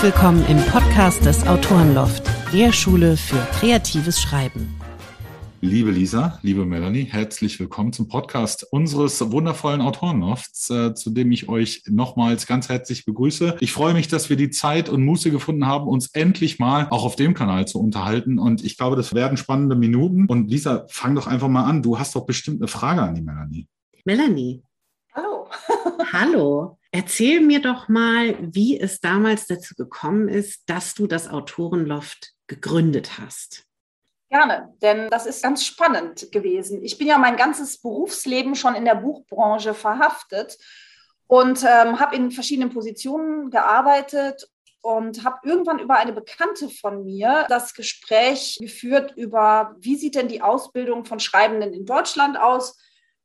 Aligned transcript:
Herzlich 0.00 0.14
willkommen 0.14 0.46
im 0.46 0.56
Podcast 0.56 1.26
des 1.26 1.46
Autorenloft, 1.46 2.22
der 2.54 2.72
Schule 2.72 3.18
für 3.18 3.36
kreatives 3.52 4.18
Schreiben. 4.18 4.74
Liebe 5.60 5.90
Lisa, 5.90 6.38
liebe 6.40 6.64
Melanie, 6.64 7.04
herzlich 7.04 7.60
willkommen 7.60 7.92
zum 7.92 8.08
Podcast 8.08 8.66
unseres 8.72 9.20
wundervollen 9.30 9.82
Autorenlofts, 9.82 10.70
äh, 10.70 10.94
zu 10.94 11.10
dem 11.10 11.30
ich 11.32 11.50
euch 11.50 11.82
nochmals 11.86 12.46
ganz 12.46 12.70
herzlich 12.70 13.04
begrüße. 13.04 13.58
Ich 13.60 13.72
freue 13.72 13.92
mich, 13.92 14.08
dass 14.08 14.30
wir 14.30 14.38
die 14.38 14.48
Zeit 14.48 14.88
und 14.88 15.04
Muße 15.04 15.30
gefunden 15.30 15.66
haben, 15.66 15.86
uns 15.86 16.08
endlich 16.14 16.58
mal 16.58 16.86
auch 16.88 17.04
auf 17.04 17.16
dem 17.16 17.34
Kanal 17.34 17.68
zu 17.68 17.78
unterhalten. 17.78 18.38
Und 18.38 18.64
ich 18.64 18.78
glaube, 18.78 18.96
das 18.96 19.14
werden 19.14 19.36
spannende 19.36 19.76
Minuten. 19.76 20.24
Und 20.28 20.50
Lisa, 20.50 20.86
fang 20.88 21.14
doch 21.14 21.26
einfach 21.26 21.48
mal 21.48 21.64
an. 21.64 21.82
Du 21.82 21.98
hast 21.98 22.16
doch 22.16 22.24
bestimmt 22.24 22.62
eine 22.62 22.68
Frage 22.68 23.02
an 23.02 23.16
die 23.16 23.22
Melanie. 23.22 23.68
Melanie. 24.06 24.62
Hallo. 26.12 26.76
Erzähl 26.90 27.40
mir 27.40 27.62
doch 27.62 27.88
mal, 27.88 28.36
wie 28.40 28.80
es 28.80 29.00
damals 29.00 29.46
dazu 29.46 29.76
gekommen 29.76 30.28
ist, 30.28 30.68
dass 30.68 30.94
du 30.94 31.06
das 31.06 31.28
Autorenloft 31.28 32.32
gegründet 32.48 33.18
hast. 33.18 33.64
Gerne, 34.28 34.74
denn 34.82 35.08
das 35.08 35.26
ist 35.26 35.42
ganz 35.42 35.64
spannend 35.64 36.32
gewesen. 36.32 36.82
Ich 36.82 36.98
bin 36.98 37.06
ja 37.06 37.18
mein 37.18 37.36
ganzes 37.36 37.80
Berufsleben 37.80 38.56
schon 38.56 38.74
in 38.74 38.84
der 38.84 38.96
Buchbranche 38.96 39.72
verhaftet 39.72 40.58
und 41.28 41.62
ähm, 41.62 42.00
habe 42.00 42.16
in 42.16 42.32
verschiedenen 42.32 42.70
Positionen 42.70 43.50
gearbeitet 43.50 44.48
und 44.82 45.24
habe 45.24 45.48
irgendwann 45.48 45.78
über 45.78 45.96
eine 45.96 46.12
Bekannte 46.12 46.70
von 46.70 47.04
mir 47.04 47.46
das 47.48 47.74
Gespräch 47.74 48.58
geführt 48.60 49.12
über, 49.16 49.76
wie 49.78 49.96
sieht 49.96 50.16
denn 50.16 50.28
die 50.28 50.42
Ausbildung 50.42 51.04
von 51.04 51.20
Schreibenden 51.20 51.72
in 51.72 51.86
Deutschland 51.86 52.36
aus? 52.36 52.78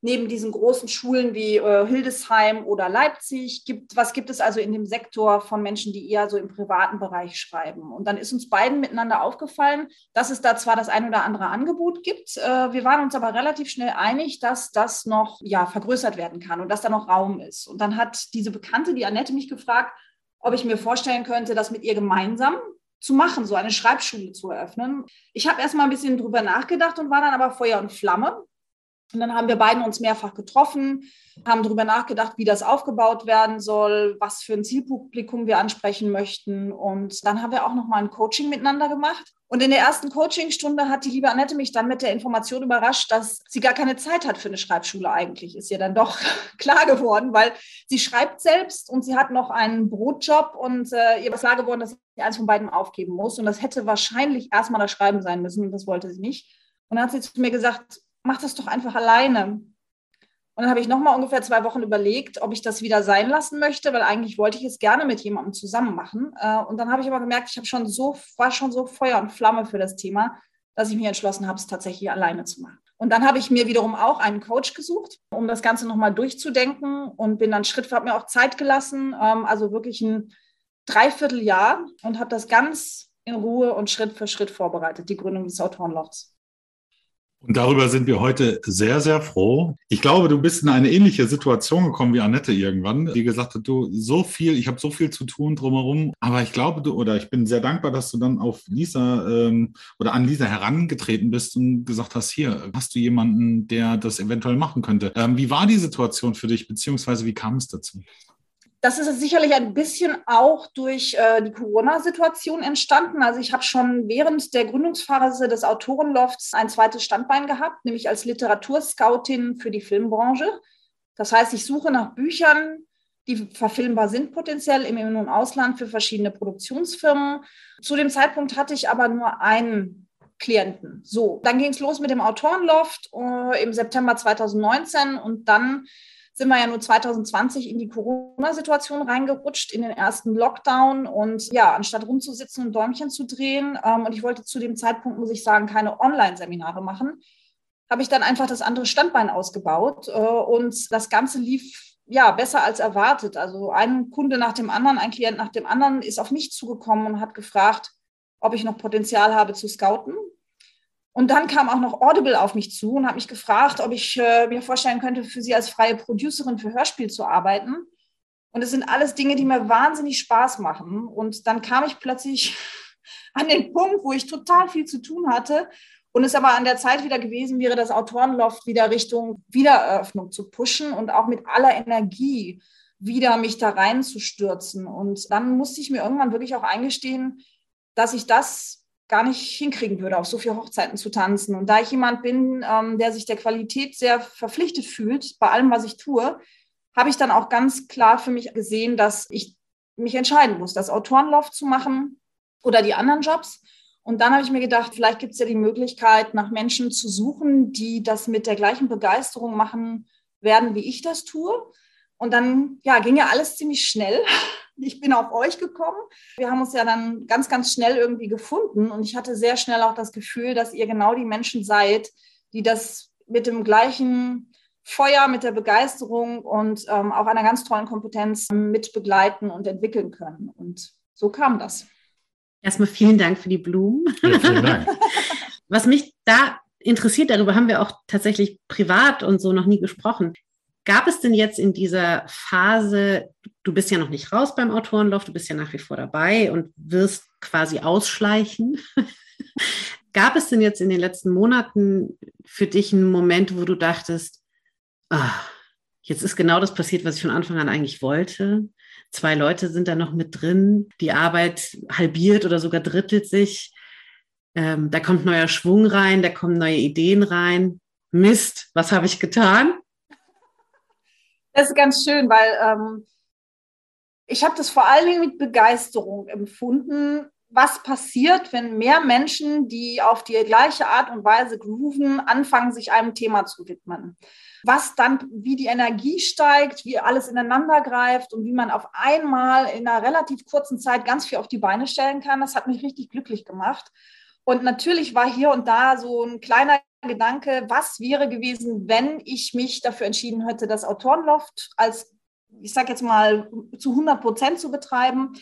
Neben 0.05 0.27
diesen 0.27 0.51
großen 0.51 0.87
Schulen 0.87 1.33
wie 1.33 1.57
äh, 1.57 1.87
Hildesheim 1.87 2.63
oder 2.65 2.89
Leipzig, 2.89 3.65
gibt, 3.65 3.95
was 3.95 4.13
gibt 4.13 4.29
es 4.29 4.39
also 4.39 4.59
in 4.59 4.71
dem 4.71 4.85
Sektor 4.85 5.41
von 5.41 5.63
Menschen, 5.63 5.93
die 5.93 6.11
eher 6.11 6.29
so 6.29 6.37
im 6.37 6.47
privaten 6.47 6.99
Bereich 6.99 7.39
schreiben? 7.39 7.91
Und 7.91 8.07
dann 8.07 8.17
ist 8.17 8.31
uns 8.31 8.47
beiden 8.47 8.79
miteinander 8.79 9.23
aufgefallen, 9.23 9.87
dass 10.13 10.29
es 10.29 10.41
da 10.41 10.55
zwar 10.57 10.75
das 10.75 10.89
ein 10.89 11.07
oder 11.07 11.23
andere 11.23 11.47
Angebot 11.47 12.03
gibt, 12.03 12.37
äh, 12.37 12.71
wir 12.71 12.83
waren 12.83 13.01
uns 13.01 13.15
aber 13.15 13.33
relativ 13.33 13.67
schnell 13.67 13.93
einig, 13.97 14.39
dass 14.39 14.71
das 14.71 15.07
noch 15.07 15.39
ja, 15.41 15.65
vergrößert 15.65 16.17
werden 16.17 16.39
kann 16.39 16.61
und 16.61 16.69
dass 16.69 16.81
da 16.81 16.89
noch 16.89 17.07
Raum 17.07 17.39
ist. 17.39 17.65
Und 17.65 17.81
dann 17.81 17.97
hat 17.97 18.31
diese 18.35 18.51
Bekannte, 18.51 18.93
die 18.93 19.07
Annette, 19.07 19.33
mich 19.33 19.49
gefragt, 19.49 19.91
ob 20.39 20.53
ich 20.53 20.65
mir 20.65 20.77
vorstellen 20.77 21.23
könnte, 21.23 21.55
das 21.55 21.71
mit 21.71 21.83
ihr 21.83 21.95
gemeinsam 21.95 22.57
zu 22.99 23.15
machen, 23.15 23.45
so 23.45 23.55
eine 23.55 23.71
Schreibschule 23.71 24.33
zu 24.33 24.51
eröffnen. 24.51 25.05
Ich 25.33 25.47
habe 25.47 25.61
erst 25.61 25.73
mal 25.73 25.85
ein 25.85 25.89
bisschen 25.89 26.17
drüber 26.19 26.43
nachgedacht 26.43 26.99
und 26.99 27.09
war 27.09 27.21
dann 27.21 27.33
aber 27.33 27.51
Feuer 27.51 27.79
und 27.79 27.91
Flamme 27.91 28.45
und 29.13 29.19
dann 29.19 29.33
haben 29.33 29.47
wir 29.47 29.55
beiden 29.55 29.83
uns 29.83 29.99
mehrfach 29.99 30.33
getroffen, 30.33 31.09
haben 31.45 31.63
darüber 31.63 31.83
nachgedacht, 31.83 32.33
wie 32.37 32.45
das 32.45 32.63
aufgebaut 32.63 33.25
werden 33.25 33.59
soll, 33.59 34.17
was 34.19 34.41
für 34.41 34.53
ein 34.53 34.63
Zielpublikum 34.63 35.47
wir 35.47 35.57
ansprechen 35.57 36.09
möchten. 36.09 36.71
Und 36.71 37.25
dann 37.25 37.41
haben 37.41 37.51
wir 37.51 37.65
auch 37.65 37.75
noch 37.75 37.87
mal 37.87 37.97
ein 37.97 38.09
Coaching 38.09 38.49
miteinander 38.49 38.89
gemacht. 38.89 39.31
Und 39.47 39.61
in 39.61 39.69
der 39.69 39.79
ersten 39.79 40.09
Coachingstunde 40.09 40.89
hat 40.89 41.05
die 41.05 41.11
liebe 41.11 41.29
Annette 41.29 41.55
mich 41.55 41.71
dann 41.71 41.87
mit 41.87 42.01
der 42.01 42.11
Information 42.11 42.63
überrascht, 42.63 43.11
dass 43.11 43.41
sie 43.47 43.59
gar 43.59 43.73
keine 43.73 43.95
Zeit 43.95 44.25
hat 44.25 44.37
für 44.39 44.47
eine 44.47 44.57
Schreibschule 44.57 45.09
eigentlich. 45.11 45.55
Ist 45.55 45.69
ihr 45.69 45.77
dann 45.77 45.93
doch 45.93 46.17
klar 46.57 46.85
geworden, 46.85 47.31
weil 47.31 47.53
sie 47.87 47.99
schreibt 47.99 48.41
selbst 48.41 48.89
und 48.89 49.05
sie 49.05 49.15
hat 49.15 49.29
noch 49.29 49.51
einen 49.51 49.89
Brotjob 49.89 50.55
und 50.57 50.91
äh, 50.93 51.23
ihr 51.23 51.31
ist 51.31 51.41
klar 51.41 51.57
geworden, 51.57 51.81
dass 51.81 51.91
sie 51.91 52.21
eins 52.21 52.37
von 52.37 52.47
beiden 52.47 52.69
aufgeben 52.69 53.13
muss. 53.13 53.37
Und 53.37 53.45
das 53.45 53.61
hätte 53.61 53.85
wahrscheinlich 53.85 54.49
erstmal 54.51 54.81
das 54.81 54.91
Schreiben 54.91 55.21
sein 55.21 55.43
müssen 55.43 55.65
und 55.65 55.71
das 55.71 55.85
wollte 55.85 56.11
sie 56.11 56.21
nicht. 56.21 56.49
Und 56.89 56.97
dann 56.97 57.05
hat 57.05 57.11
sie 57.11 57.21
zu 57.21 57.39
mir 57.39 57.51
gesagt, 57.51 57.99
mach 58.25 58.41
das 58.41 58.55
doch 58.55 58.67
einfach 58.67 58.95
alleine. 58.95 59.61
Und 60.57 60.63
dann 60.63 60.69
habe 60.69 60.79
ich 60.79 60.87
nochmal 60.87 61.15
ungefähr 61.15 61.41
zwei 61.41 61.63
Wochen 61.63 61.83
überlegt, 61.83 62.41
ob 62.41 62.53
ich 62.53 62.61
das 62.61 62.81
wieder 62.81 63.03
sein 63.03 63.29
lassen 63.29 63.59
möchte, 63.59 63.91
weil 63.91 64.01
eigentlich 64.01 64.37
wollte 64.37 64.57
ich 64.57 64.63
es 64.63 64.79
gerne 64.79 65.05
mit 65.05 65.19
jemandem 65.19 65.53
zusammen 65.53 65.95
machen. 65.95 66.33
Äh, 66.39 66.59
und 66.59 66.77
dann 66.77 66.91
habe 66.91 67.01
ich 67.01 67.07
aber 67.07 67.19
gemerkt, 67.19 67.49
ich 67.51 67.57
habe 67.57 67.67
schon 67.67 67.87
so, 67.87 68.17
war 68.37 68.51
schon 68.51 68.71
so 68.71 68.85
Feuer 68.85 69.19
und 69.19 69.31
Flamme 69.31 69.65
für 69.65 69.77
das 69.77 69.95
Thema, 69.95 70.39
dass 70.75 70.89
ich 70.89 70.95
mich 70.95 71.05
entschlossen 71.05 71.47
habe, 71.47 71.59
es 71.59 71.67
tatsächlich 71.67 72.09
alleine 72.09 72.45
zu 72.45 72.61
machen. 72.61 72.79
Und 72.97 73.09
dann 73.09 73.27
habe 73.27 73.37
ich 73.37 73.51
mir 73.51 73.67
wiederum 73.67 73.95
auch 73.95 74.19
einen 74.19 74.39
Coach 74.39 74.73
gesucht, 74.73 75.19
um 75.29 75.47
das 75.47 75.61
Ganze 75.61 75.85
nochmal 75.85 76.13
durchzudenken 76.13 77.09
und 77.09 77.37
bin 77.37 77.51
dann 77.51 77.65
Schritt 77.65 77.85
für 77.85 77.95
habe 77.95 78.05
mir 78.05 78.15
auch 78.15 78.27
Zeit 78.27 78.57
gelassen, 78.57 79.13
ähm, 79.21 79.45
also 79.45 79.73
wirklich 79.73 79.99
ein 80.01 80.33
Dreivierteljahr 80.85 81.85
und 82.03 82.19
habe 82.19 82.29
das 82.29 82.47
ganz 82.47 83.11
in 83.25 83.35
Ruhe 83.35 83.73
und 83.73 83.89
Schritt 83.89 84.13
für 84.13 84.27
Schritt 84.27 84.51
vorbereitet, 84.51 85.09
die 85.09 85.17
Gründung 85.17 85.43
des 85.43 85.59
Autorenlofts. 85.59 86.34
Und 87.47 87.57
darüber 87.57 87.89
sind 87.89 88.07
wir 88.07 88.19
heute 88.19 88.59
sehr, 88.63 89.01
sehr 89.01 89.21
froh. 89.21 89.77
Ich 89.87 90.01
glaube, 90.01 90.29
du 90.29 90.41
bist 90.41 90.63
in 90.63 90.69
eine 90.69 90.91
ähnliche 90.91 91.27
Situation 91.27 91.85
gekommen 91.85 92.13
wie 92.13 92.19
Annette 92.19 92.51
irgendwann, 92.51 93.13
die 93.13 93.23
gesagt 93.23 93.53
hat, 93.53 93.67
du 93.67 93.89
so 93.91 94.23
viel, 94.23 94.57
ich 94.57 94.67
habe 94.67 94.79
so 94.79 94.89
viel 94.89 95.11
zu 95.11 95.25
tun 95.25 95.55
drumherum. 95.55 96.13
Aber 96.19 96.41
ich 96.41 96.51
glaube, 96.51 96.81
du, 96.81 96.93
oder 96.93 97.15
ich 97.17 97.29
bin 97.29 97.45
sehr 97.45 97.59
dankbar, 97.59 97.91
dass 97.91 98.09
du 98.09 98.17
dann 98.17 98.39
auf 98.39 98.63
Lisa 98.67 99.27
ähm, 99.29 99.73
oder 99.99 100.13
an 100.13 100.25
Lisa 100.25 100.45
herangetreten 100.45 101.29
bist 101.29 101.55
und 101.55 101.85
gesagt 101.85 102.15
hast, 102.15 102.31
hier, 102.31 102.71
hast 102.73 102.95
du 102.95 102.99
jemanden, 102.99 103.67
der 103.67 103.97
das 103.97 104.19
eventuell 104.19 104.55
machen 104.55 104.81
könnte. 104.81 105.11
Ähm, 105.15 105.37
wie 105.37 105.49
war 105.49 105.67
die 105.67 105.77
Situation 105.77 106.33
für 106.33 106.47
dich, 106.47 106.67
beziehungsweise 106.67 107.25
wie 107.25 107.33
kam 107.33 107.57
es 107.57 107.67
dazu? 107.67 107.99
Das 108.85 108.99
ist 108.99 109.19
sicherlich 109.19 109.51
ein 109.55 109.73
bisschen 109.73 110.15
auch 110.27 110.67
durch 110.67 111.15
äh, 111.15 111.41
die 111.41 111.51
Corona-Situation 111.51 112.61
entstanden. 112.61 113.23
Also 113.23 113.39
ich 113.39 113.51
habe 113.51 113.63
schon 113.63 114.07
während 114.07 114.53
der 114.53 114.65
Gründungsphase 114.65 115.47
des 115.47 115.63
Autorenlofts 115.63 116.53
ein 116.53 116.69
zweites 116.69 117.03
Standbein 117.03 117.47
gehabt, 117.47 117.83
nämlich 117.83 118.07
als 118.07 118.25
Literaturscoutin 118.25 119.57
für 119.57 119.71
die 119.71 119.81
Filmbranche. 119.81 120.47
Das 121.15 121.31
heißt, 121.31 121.55
ich 121.55 121.65
suche 121.65 121.89
nach 121.89 122.13
Büchern, 122.13 122.85
die 123.27 123.49
verfilmbar 123.55 124.07
sind 124.07 124.33
potenziell 124.33 124.83
im 124.83 124.97
In- 124.97 125.15
und 125.15 125.29
Ausland 125.29 125.79
für 125.79 125.87
verschiedene 125.87 126.29
Produktionsfirmen. 126.29 127.39
Zu 127.81 127.95
dem 127.95 128.11
Zeitpunkt 128.11 128.55
hatte 128.55 128.75
ich 128.75 128.87
aber 128.87 129.07
nur 129.07 129.41
einen 129.41 130.07
Klienten. 130.37 131.01
So, 131.03 131.41
dann 131.43 131.57
ging 131.57 131.71
es 131.71 131.79
los 131.79 131.99
mit 131.99 132.11
dem 132.11 132.21
Autorenloft 132.21 133.09
äh, 133.15 133.63
im 133.63 133.73
September 133.73 134.15
2019 134.15 135.17
und 135.17 135.49
dann 135.49 135.87
sind 136.37 136.49
wir 136.49 136.59
ja 136.59 136.67
nur 136.67 136.81
2020 136.81 137.69
in 137.69 137.79
die 137.79 137.87
Corona-Situation 137.87 139.07
reingerutscht, 139.07 139.71
in 139.71 139.83
den 139.83 139.91
ersten 139.91 140.35
Lockdown. 140.35 141.07
Und 141.07 141.51
ja, 141.53 141.73
anstatt 141.73 142.05
rumzusitzen 142.05 142.67
und 142.67 142.73
Däumchen 142.73 143.09
zu 143.09 143.25
drehen, 143.25 143.79
ähm, 143.83 144.05
und 144.05 144.13
ich 144.13 144.21
wollte 144.21 144.43
zu 144.43 144.59
dem 144.59 144.75
Zeitpunkt, 144.75 145.17
muss 145.17 145.31
ich 145.31 145.43
sagen, 145.43 145.65
keine 145.65 146.01
Online-Seminare 146.01 146.83
machen, 146.83 147.21
habe 147.89 148.01
ich 148.01 148.09
dann 148.09 148.21
einfach 148.21 148.47
das 148.47 148.61
andere 148.61 148.85
Standbein 148.85 149.29
ausgebaut. 149.29 150.09
Äh, 150.09 150.11
und 150.11 150.91
das 150.91 151.09
Ganze 151.09 151.39
lief 151.39 151.95
ja 152.05 152.31
besser 152.31 152.63
als 152.63 152.81
erwartet. 152.81 153.37
Also 153.37 153.71
ein 153.71 154.11
Kunde 154.11 154.37
nach 154.37 154.53
dem 154.53 154.69
anderen, 154.69 154.97
ein 154.97 155.11
Klient 155.11 155.37
nach 155.37 155.53
dem 155.53 155.65
anderen 155.65 156.01
ist 156.01 156.19
auf 156.19 156.31
mich 156.31 156.51
zugekommen 156.51 157.07
und 157.07 157.21
hat 157.21 157.33
gefragt, 157.33 157.93
ob 158.41 158.53
ich 158.53 158.65
noch 158.65 158.77
Potenzial 158.77 159.33
habe 159.33 159.53
zu 159.53 159.69
scouten. 159.69 160.15
Und 161.17 161.29
dann 161.29 161.47
kam 161.47 161.69
auch 161.69 161.79
noch 161.79 162.01
Audible 162.01 162.41
auf 162.41 162.55
mich 162.55 162.73
zu 162.73 162.95
und 162.95 163.07
hat 163.07 163.15
mich 163.15 163.29
gefragt, 163.29 163.79
ob 163.79 163.93
ich 163.93 164.17
äh, 164.17 164.47
mir 164.47 164.61
vorstellen 164.61 164.99
könnte, 164.99 165.23
für 165.23 165.41
sie 165.41 165.55
als 165.55 165.69
freie 165.69 165.95
Producerin 165.95 166.57
für 166.57 166.73
Hörspiel 166.73 167.09
zu 167.09 167.23
arbeiten. 167.23 167.87
Und 168.51 168.61
es 168.61 168.71
sind 168.71 168.83
alles 168.83 169.15
Dinge, 169.15 169.37
die 169.37 169.45
mir 169.45 169.69
wahnsinnig 169.69 170.19
Spaß 170.19 170.59
machen. 170.59 171.07
Und 171.07 171.47
dann 171.47 171.61
kam 171.61 171.85
ich 171.85 171.99
plötzlich 171.99 172.57
an 173.33 173.47
den 173.47 173.71
Punkt, 173.71 174.03
wo 174.03 174.11
ich 174.11 174.27
total 174.27 174.67
viel 174.67 174.83
zu 174.83 175.01
tun 175.01 175.29
hatte 175.29 175.69
und 176.11 176.25
es 176.25 176.35
aber 176.35 176.49
an 176.49 176.65
der 176.65 176.75
Zeit 176.75 177.05
wieder 177.05 177.17
gewesen 177.17 177.59
wäre, 177.59 177.77
das 177.77 177.91
Autorenloft 177.91 178.67
wieder 178.67 178.91
Richtung 178.91 179.41
Wiedereröffnung 179.47 180.33
zu 180.33 180.49
pushen 180.49 180.91
und 180.91 181.11
auch 181.11 181.27
mit 181.27 181.47
aller 181.47 181.73
Energie 181.75 182.61
wieder 182.99 183.37
mich 183.37 183.57
da 183.57 183.69
reinzustürzen. 183.69 184.85
Und 184.85 185.31
dann 185.31 185.55
musste 185.55 185.79
ich 185.79 185.91
mir 185.91 186.03
irgendwann 186.03 186.33
wirklich 186.33 186.55
auch 186.55 186.63
eingestehen, 186.63 187.41
dass 187.93 188.13
ich 188.13 188.27
das 188.27 188.84
gar 189.07 189.23
nicht 189.23 189.39
hinkriegen 189.39 189.99
würde, 189.99 190.17
auf 190.17 190.25
so 190.25 190.37
viele 190.37 190.55
Hochzeiten 190.55 190.97
zu 190.97 191.09
tanzen. 191.09 191.55
Und 191.55 191.67
da 191.67 191.79
ich 191.79 191.91
jemand 191.91 192.23
bin, 192.23 192.65
ähm, 192.67 192.97
der 192.97 193.11
sich 193.11 193.25
der 193.25 193.35
Qualität 193.35 193.95
sehr 193.97 194.19
verpflichtet 194.19 194.85
fühlt 194.85 195.37
bei 195.39 195.49
allem, 195.49 195.69
was 195.69 195.83
ich 195.83 195.97
tue, 195.97 196.39
habe 196.95 197.09
ich 197.09 197.17
dann 197.17 197.31
auch 197.31 197.49
ganz 197.49 197.87
klar 197.87 198.17
für 198.17 198.31
mich 198.31 198.53
gesehen, 198.53 198.97
dass 198.97 199.27
ich 199.29 199.55
mich 199.97 200.15
entscheiden 200.15 200.57
muss, 200.57 200.73
das 200.73 200.89
Autorenloft 200.89 201.53
zu 201.53 201.65
machen 201.65 202.19
oder 202.63 202.81
die 202.81 202.93
anderen 202.93 203.21
Jobs. 203.21 203.61
Und 204.03 204.21
dann 204.21 204.33
habe 204.33 204.43
ich 204.43 204.51
mir 204.51 204.59
gedacht, 204.59 204.93
vielleicht 204.93 205.19
gibt 205.19 205.33
es 205.33 205.39
ja 205.39 205.45
die 205.45 205.55
Möglichkeit, 205.55 206.33
nach 206.33 206.51
Menschen 206.51 206.91
zu 206.91 207.09
suchen, 207.09 207.71
die 207.71 208.03
das 208.03 208.27
mit 208.27 208.47
der 208.47 208.55
gleichen 208.55 208.87
Begeisterung 208.87 209.55
machen 209.55 210.07
werden, 210.41 210.75
wie 210.75 210.87
ich 210.87 211.01
das 211.01 211.25
tue. 211.25 211.53
Und 212.17 212.31
dann 212.31 212.79
ja, 212.83 212.99
ging 212.99 213.17
ja 213.17 213.27
alles 213.27 213.55
ziemlich 213.55 213.87
schnell. 213.87 214.21
Ich 214.77 214.99
bin 214.99 215.13
auf 215.13 215.31
euch 215.31 215.57
gekommen. 215.57 215.95
Wir 216.35 216.51
haben 216.51 216.59
uns 216.59 216.73
ja 216.73 216.83
dann 216.83 217.27
ganz, 217.27 217.47
ganz 217.47 217.71
schnell 217.71 217.95
irgendwie 217.95 218.27
gefunden. 218.27 218.91
Und 218.91 219.03
ich 219.03 219.15
hatte 219.15 219.37
sehr 219.37 219.55
schnell 219.55 219.81
auch 219.81 219.95
das 219.95 220.11
Gefühl, 220.11 220.53
dass 220.53 220.73
ihr 220.73 220.85
genau 220.85 221.15
die 221.15 221.23
Menschen 221.23 221.63
seid, 221.63 222.09
die 222.51 222.61
das 222.61 223.09
mit 223.25 223.47
dem 223.47 223.63
gleichen 223.63 224.51
Feuer, 224.83 225.29
mit 225.29 225.43
der 225.43 225.53
Begeisterung 225.53 226.39
und 226.39 226.85
ähm, 226.89 227.13
auch 227.13 227.25
einer 227.25 227.43
ganz 227.43 227.63
tollen 227.63 227.85
Kompetenz 227.85 228.49
mit 228.51 228.91
begleiten 228.91 229.49
und 229.49 229.65
entwickeln 229.65 230.11
können. 230.11 230.49
Und 230.49 230.91
so 231.13 231.29
kam 231.29 231.57
das. 231.57 231.87
Erstmal 232.61 232.87
vielen 232.87 233.17
Dank 233.17 233.37
für 233.37 233.49
die 233.49 233.57
Blumen. 233.57 234.05
Ja, 234.21 234.39
vielen 234.39 234.65
Dank. 234.65 234.87
Was 235.69 235.85
mich 235.85 236.15
da 236.25 236.59
interessiert, 236.79 237.29
darüber 237.29 237.55
haben 237.55 237.67
wir 237.67 237.81
auch 237.81 237.91
tatsächlich 238.07 238.59
privat 238.67 239.23
und 239.23 239.39
so 239.39 239.53
noch 239.53 239.65
nie 239.65 239.79
gesprochen. 239.79 240.33
Gab 240.85 241.07
es 241.07 241.19
denn 241.19 241.33
jetzt 241.33 241.57
in 241.57 241.73
dieser 241.73 242.25
Phase, 242.27 243.29
du 243.63 243.73
bist 243.73 243.89
ja 243.89 243.97
noch 243.97 244.09
nicht 244.09 244.31
raus 244.31 244.55
beim 244.55 244.69
Autorenloft, 244.69 245.27
du 245.27 245.33
bist 245.33 245.49
ja 245.49 245.55
nach 245.55 245.73
wie 245.73 245.79
vor 245.79 245.97
dabei 245.97 246.51
und 246.51 246.71
wirst 246.77 247.25
quasi 247.41 247.79
ausschleichen. 247.79 248.79
Gab 250.13 250.35
es 250.35 250.47
denn 250.47 250.61
jetzt 250.61 250.81
in 250.81 250.89
den 250.89 250.99
letzten 250.99 251.31
Monaten 251.31 252.17
für 252.45 252.67
dich 252.67 252.93
einen 252.93 253.11
Moment, 253.11 253.57
wo 253.57 253.65
du 253.65 253.75
dachtest, 253.75 254.43
ah, 255.09 255.33
jetzt 256.03 256.21
ist 256.21 256.35
genau 256.35 256.59
das 256.59 256.75
passiert, 256.75 257.03
was 257.03 257.15
ich 257.15 257.23
von 257.23 257.31
Anfang 257.31 257.57
an 257.57 257.67
eigentlich 257.67 258.03
wollte? 258.03 258.69
Zwei 259.11 259.33
Leute 259.33 259.69
sind 259.69 259.87
da 259.87 259.95
noch 259.95 260.13
mit 260.13 260.39
drin, 260.39 260.89
die 261.01 261.11
Arbeit 261.11 261.77
halbiert 261.91 262.45
oder 262.45 262.59
sogar 262.59 262.81
drittelt 262.81 263.27
sich. 263.27 263.73
Ähm, 264.53 264.91
da 264.91 264.99
kommt 264.99 265.25
neuer 265.25 265.47
Schwung 265.47 265.85
rein, 265.85 266.21
da 266.21 266.29
kommen 266.29 266.57
neue 266.57 266.77
Ideen 266.77 267.23
rein. 267.23 267.81
Mist, 268.11 268.69
was 268.73 268.91
habe 268.91 269.07
ich 269.07 269.19
getan? 269.19 269.73
Das 271.55 271.69
ist 271.69 271.75
ganz 271.75 272.03
schön, 272.03 272.29
weil 272.29 272.57
ähm, 272.61 273.07
ich 274.27 274.43
habe 274.43 274.55
das 274.57 274.69
vor 274.69 274.85
allen 274.85 275.05
Dingen 275.05 275.21
mit 275.21 275.37
Begeisterung 275.37 276.27
empfunden, 276.27 277.29
was 277.47 277.81
passiert, 277.81 278.51
wenn 278.51 278.77
mehr 278.77 278.99
Menschen, 278.99 279.69
die 279.69 280.01
auf 280.01 280.25
die 280.25 280.33
gleiche 280.43 280.87
Art 280.87 281.09
und 281.11 281.23
Weise 281.23 281.57
grooven, 281.57 282.19
anfangen, 282.19 282.73
sich 282.73 282.91
einem 282.91 283.15
Thema 283.15 283.45
zu 283.45 283.65
widmen. 283.69 284.17
Was 284.63 284.95
dann, 284.95 285.29
wie 285.31 285.55
die 285.55 285.67
Energie 285.67 286.19
steigt, 286.19 286.83
wie 286.83 286.99
alles 286.99 287.29
ineinander 287.29 287.79
greift 287.79 288.33
und 288.33 288.43
wie 288.43 288.51
man 288.51 288.69
auf 288.69 288.89
einmal 288.91 289.67
in 289.67 289.87
einer 289.87 290.05
relativ 290.05 290.45
kurzen 290.45 290.77
Zeit 290.77 291.05
ganz 291.05 291.25
viel 291.25 291.37
auf 291.37 291.47
die 291.47 291.59
Beine 291.59 291.87
stellen 291.87 292.19
kann, 292.19 292.41
das 292.41 292.55
hat 292.55 292.67
mich 292.67 292.83
richtig 292.83 293.09
glücklich 293.11 293.45
gemacht. 293.45 293.89
Und 294.43 294.63
natürlich 294.63 295.15
war 295.15 295.31
hier 295.31 295.51
und 295.51 295.69
da 295.69 295.95
so 295.95 296.23
ein 296.23 296.41
kleiner 296.41 296.81
Gedanke, 297.07 297.65
was 297.69 297.99
wäre 297.99 298.29
gewesen, 298.29 298.87
wenn 298.87 299.21
ich 299.25 299.53
mich 299.53 299.81
dafür 299.81 300.07
entschieden 300.07 300.47
hätte, 300.47 300.67
das 300.67 300.83
Autorenloft 300.83 301.71
als, 301.77 302.13
ich 302.61 302.73
sage 302.73 302.89
jetzt 302.89 303.01
mal, 303.01 303.49
zu 303.77 303.91
100 303.91 304.21
Prozent 304.21 304.59
zu 304.59 304.71
betreiben. 304.71 305.33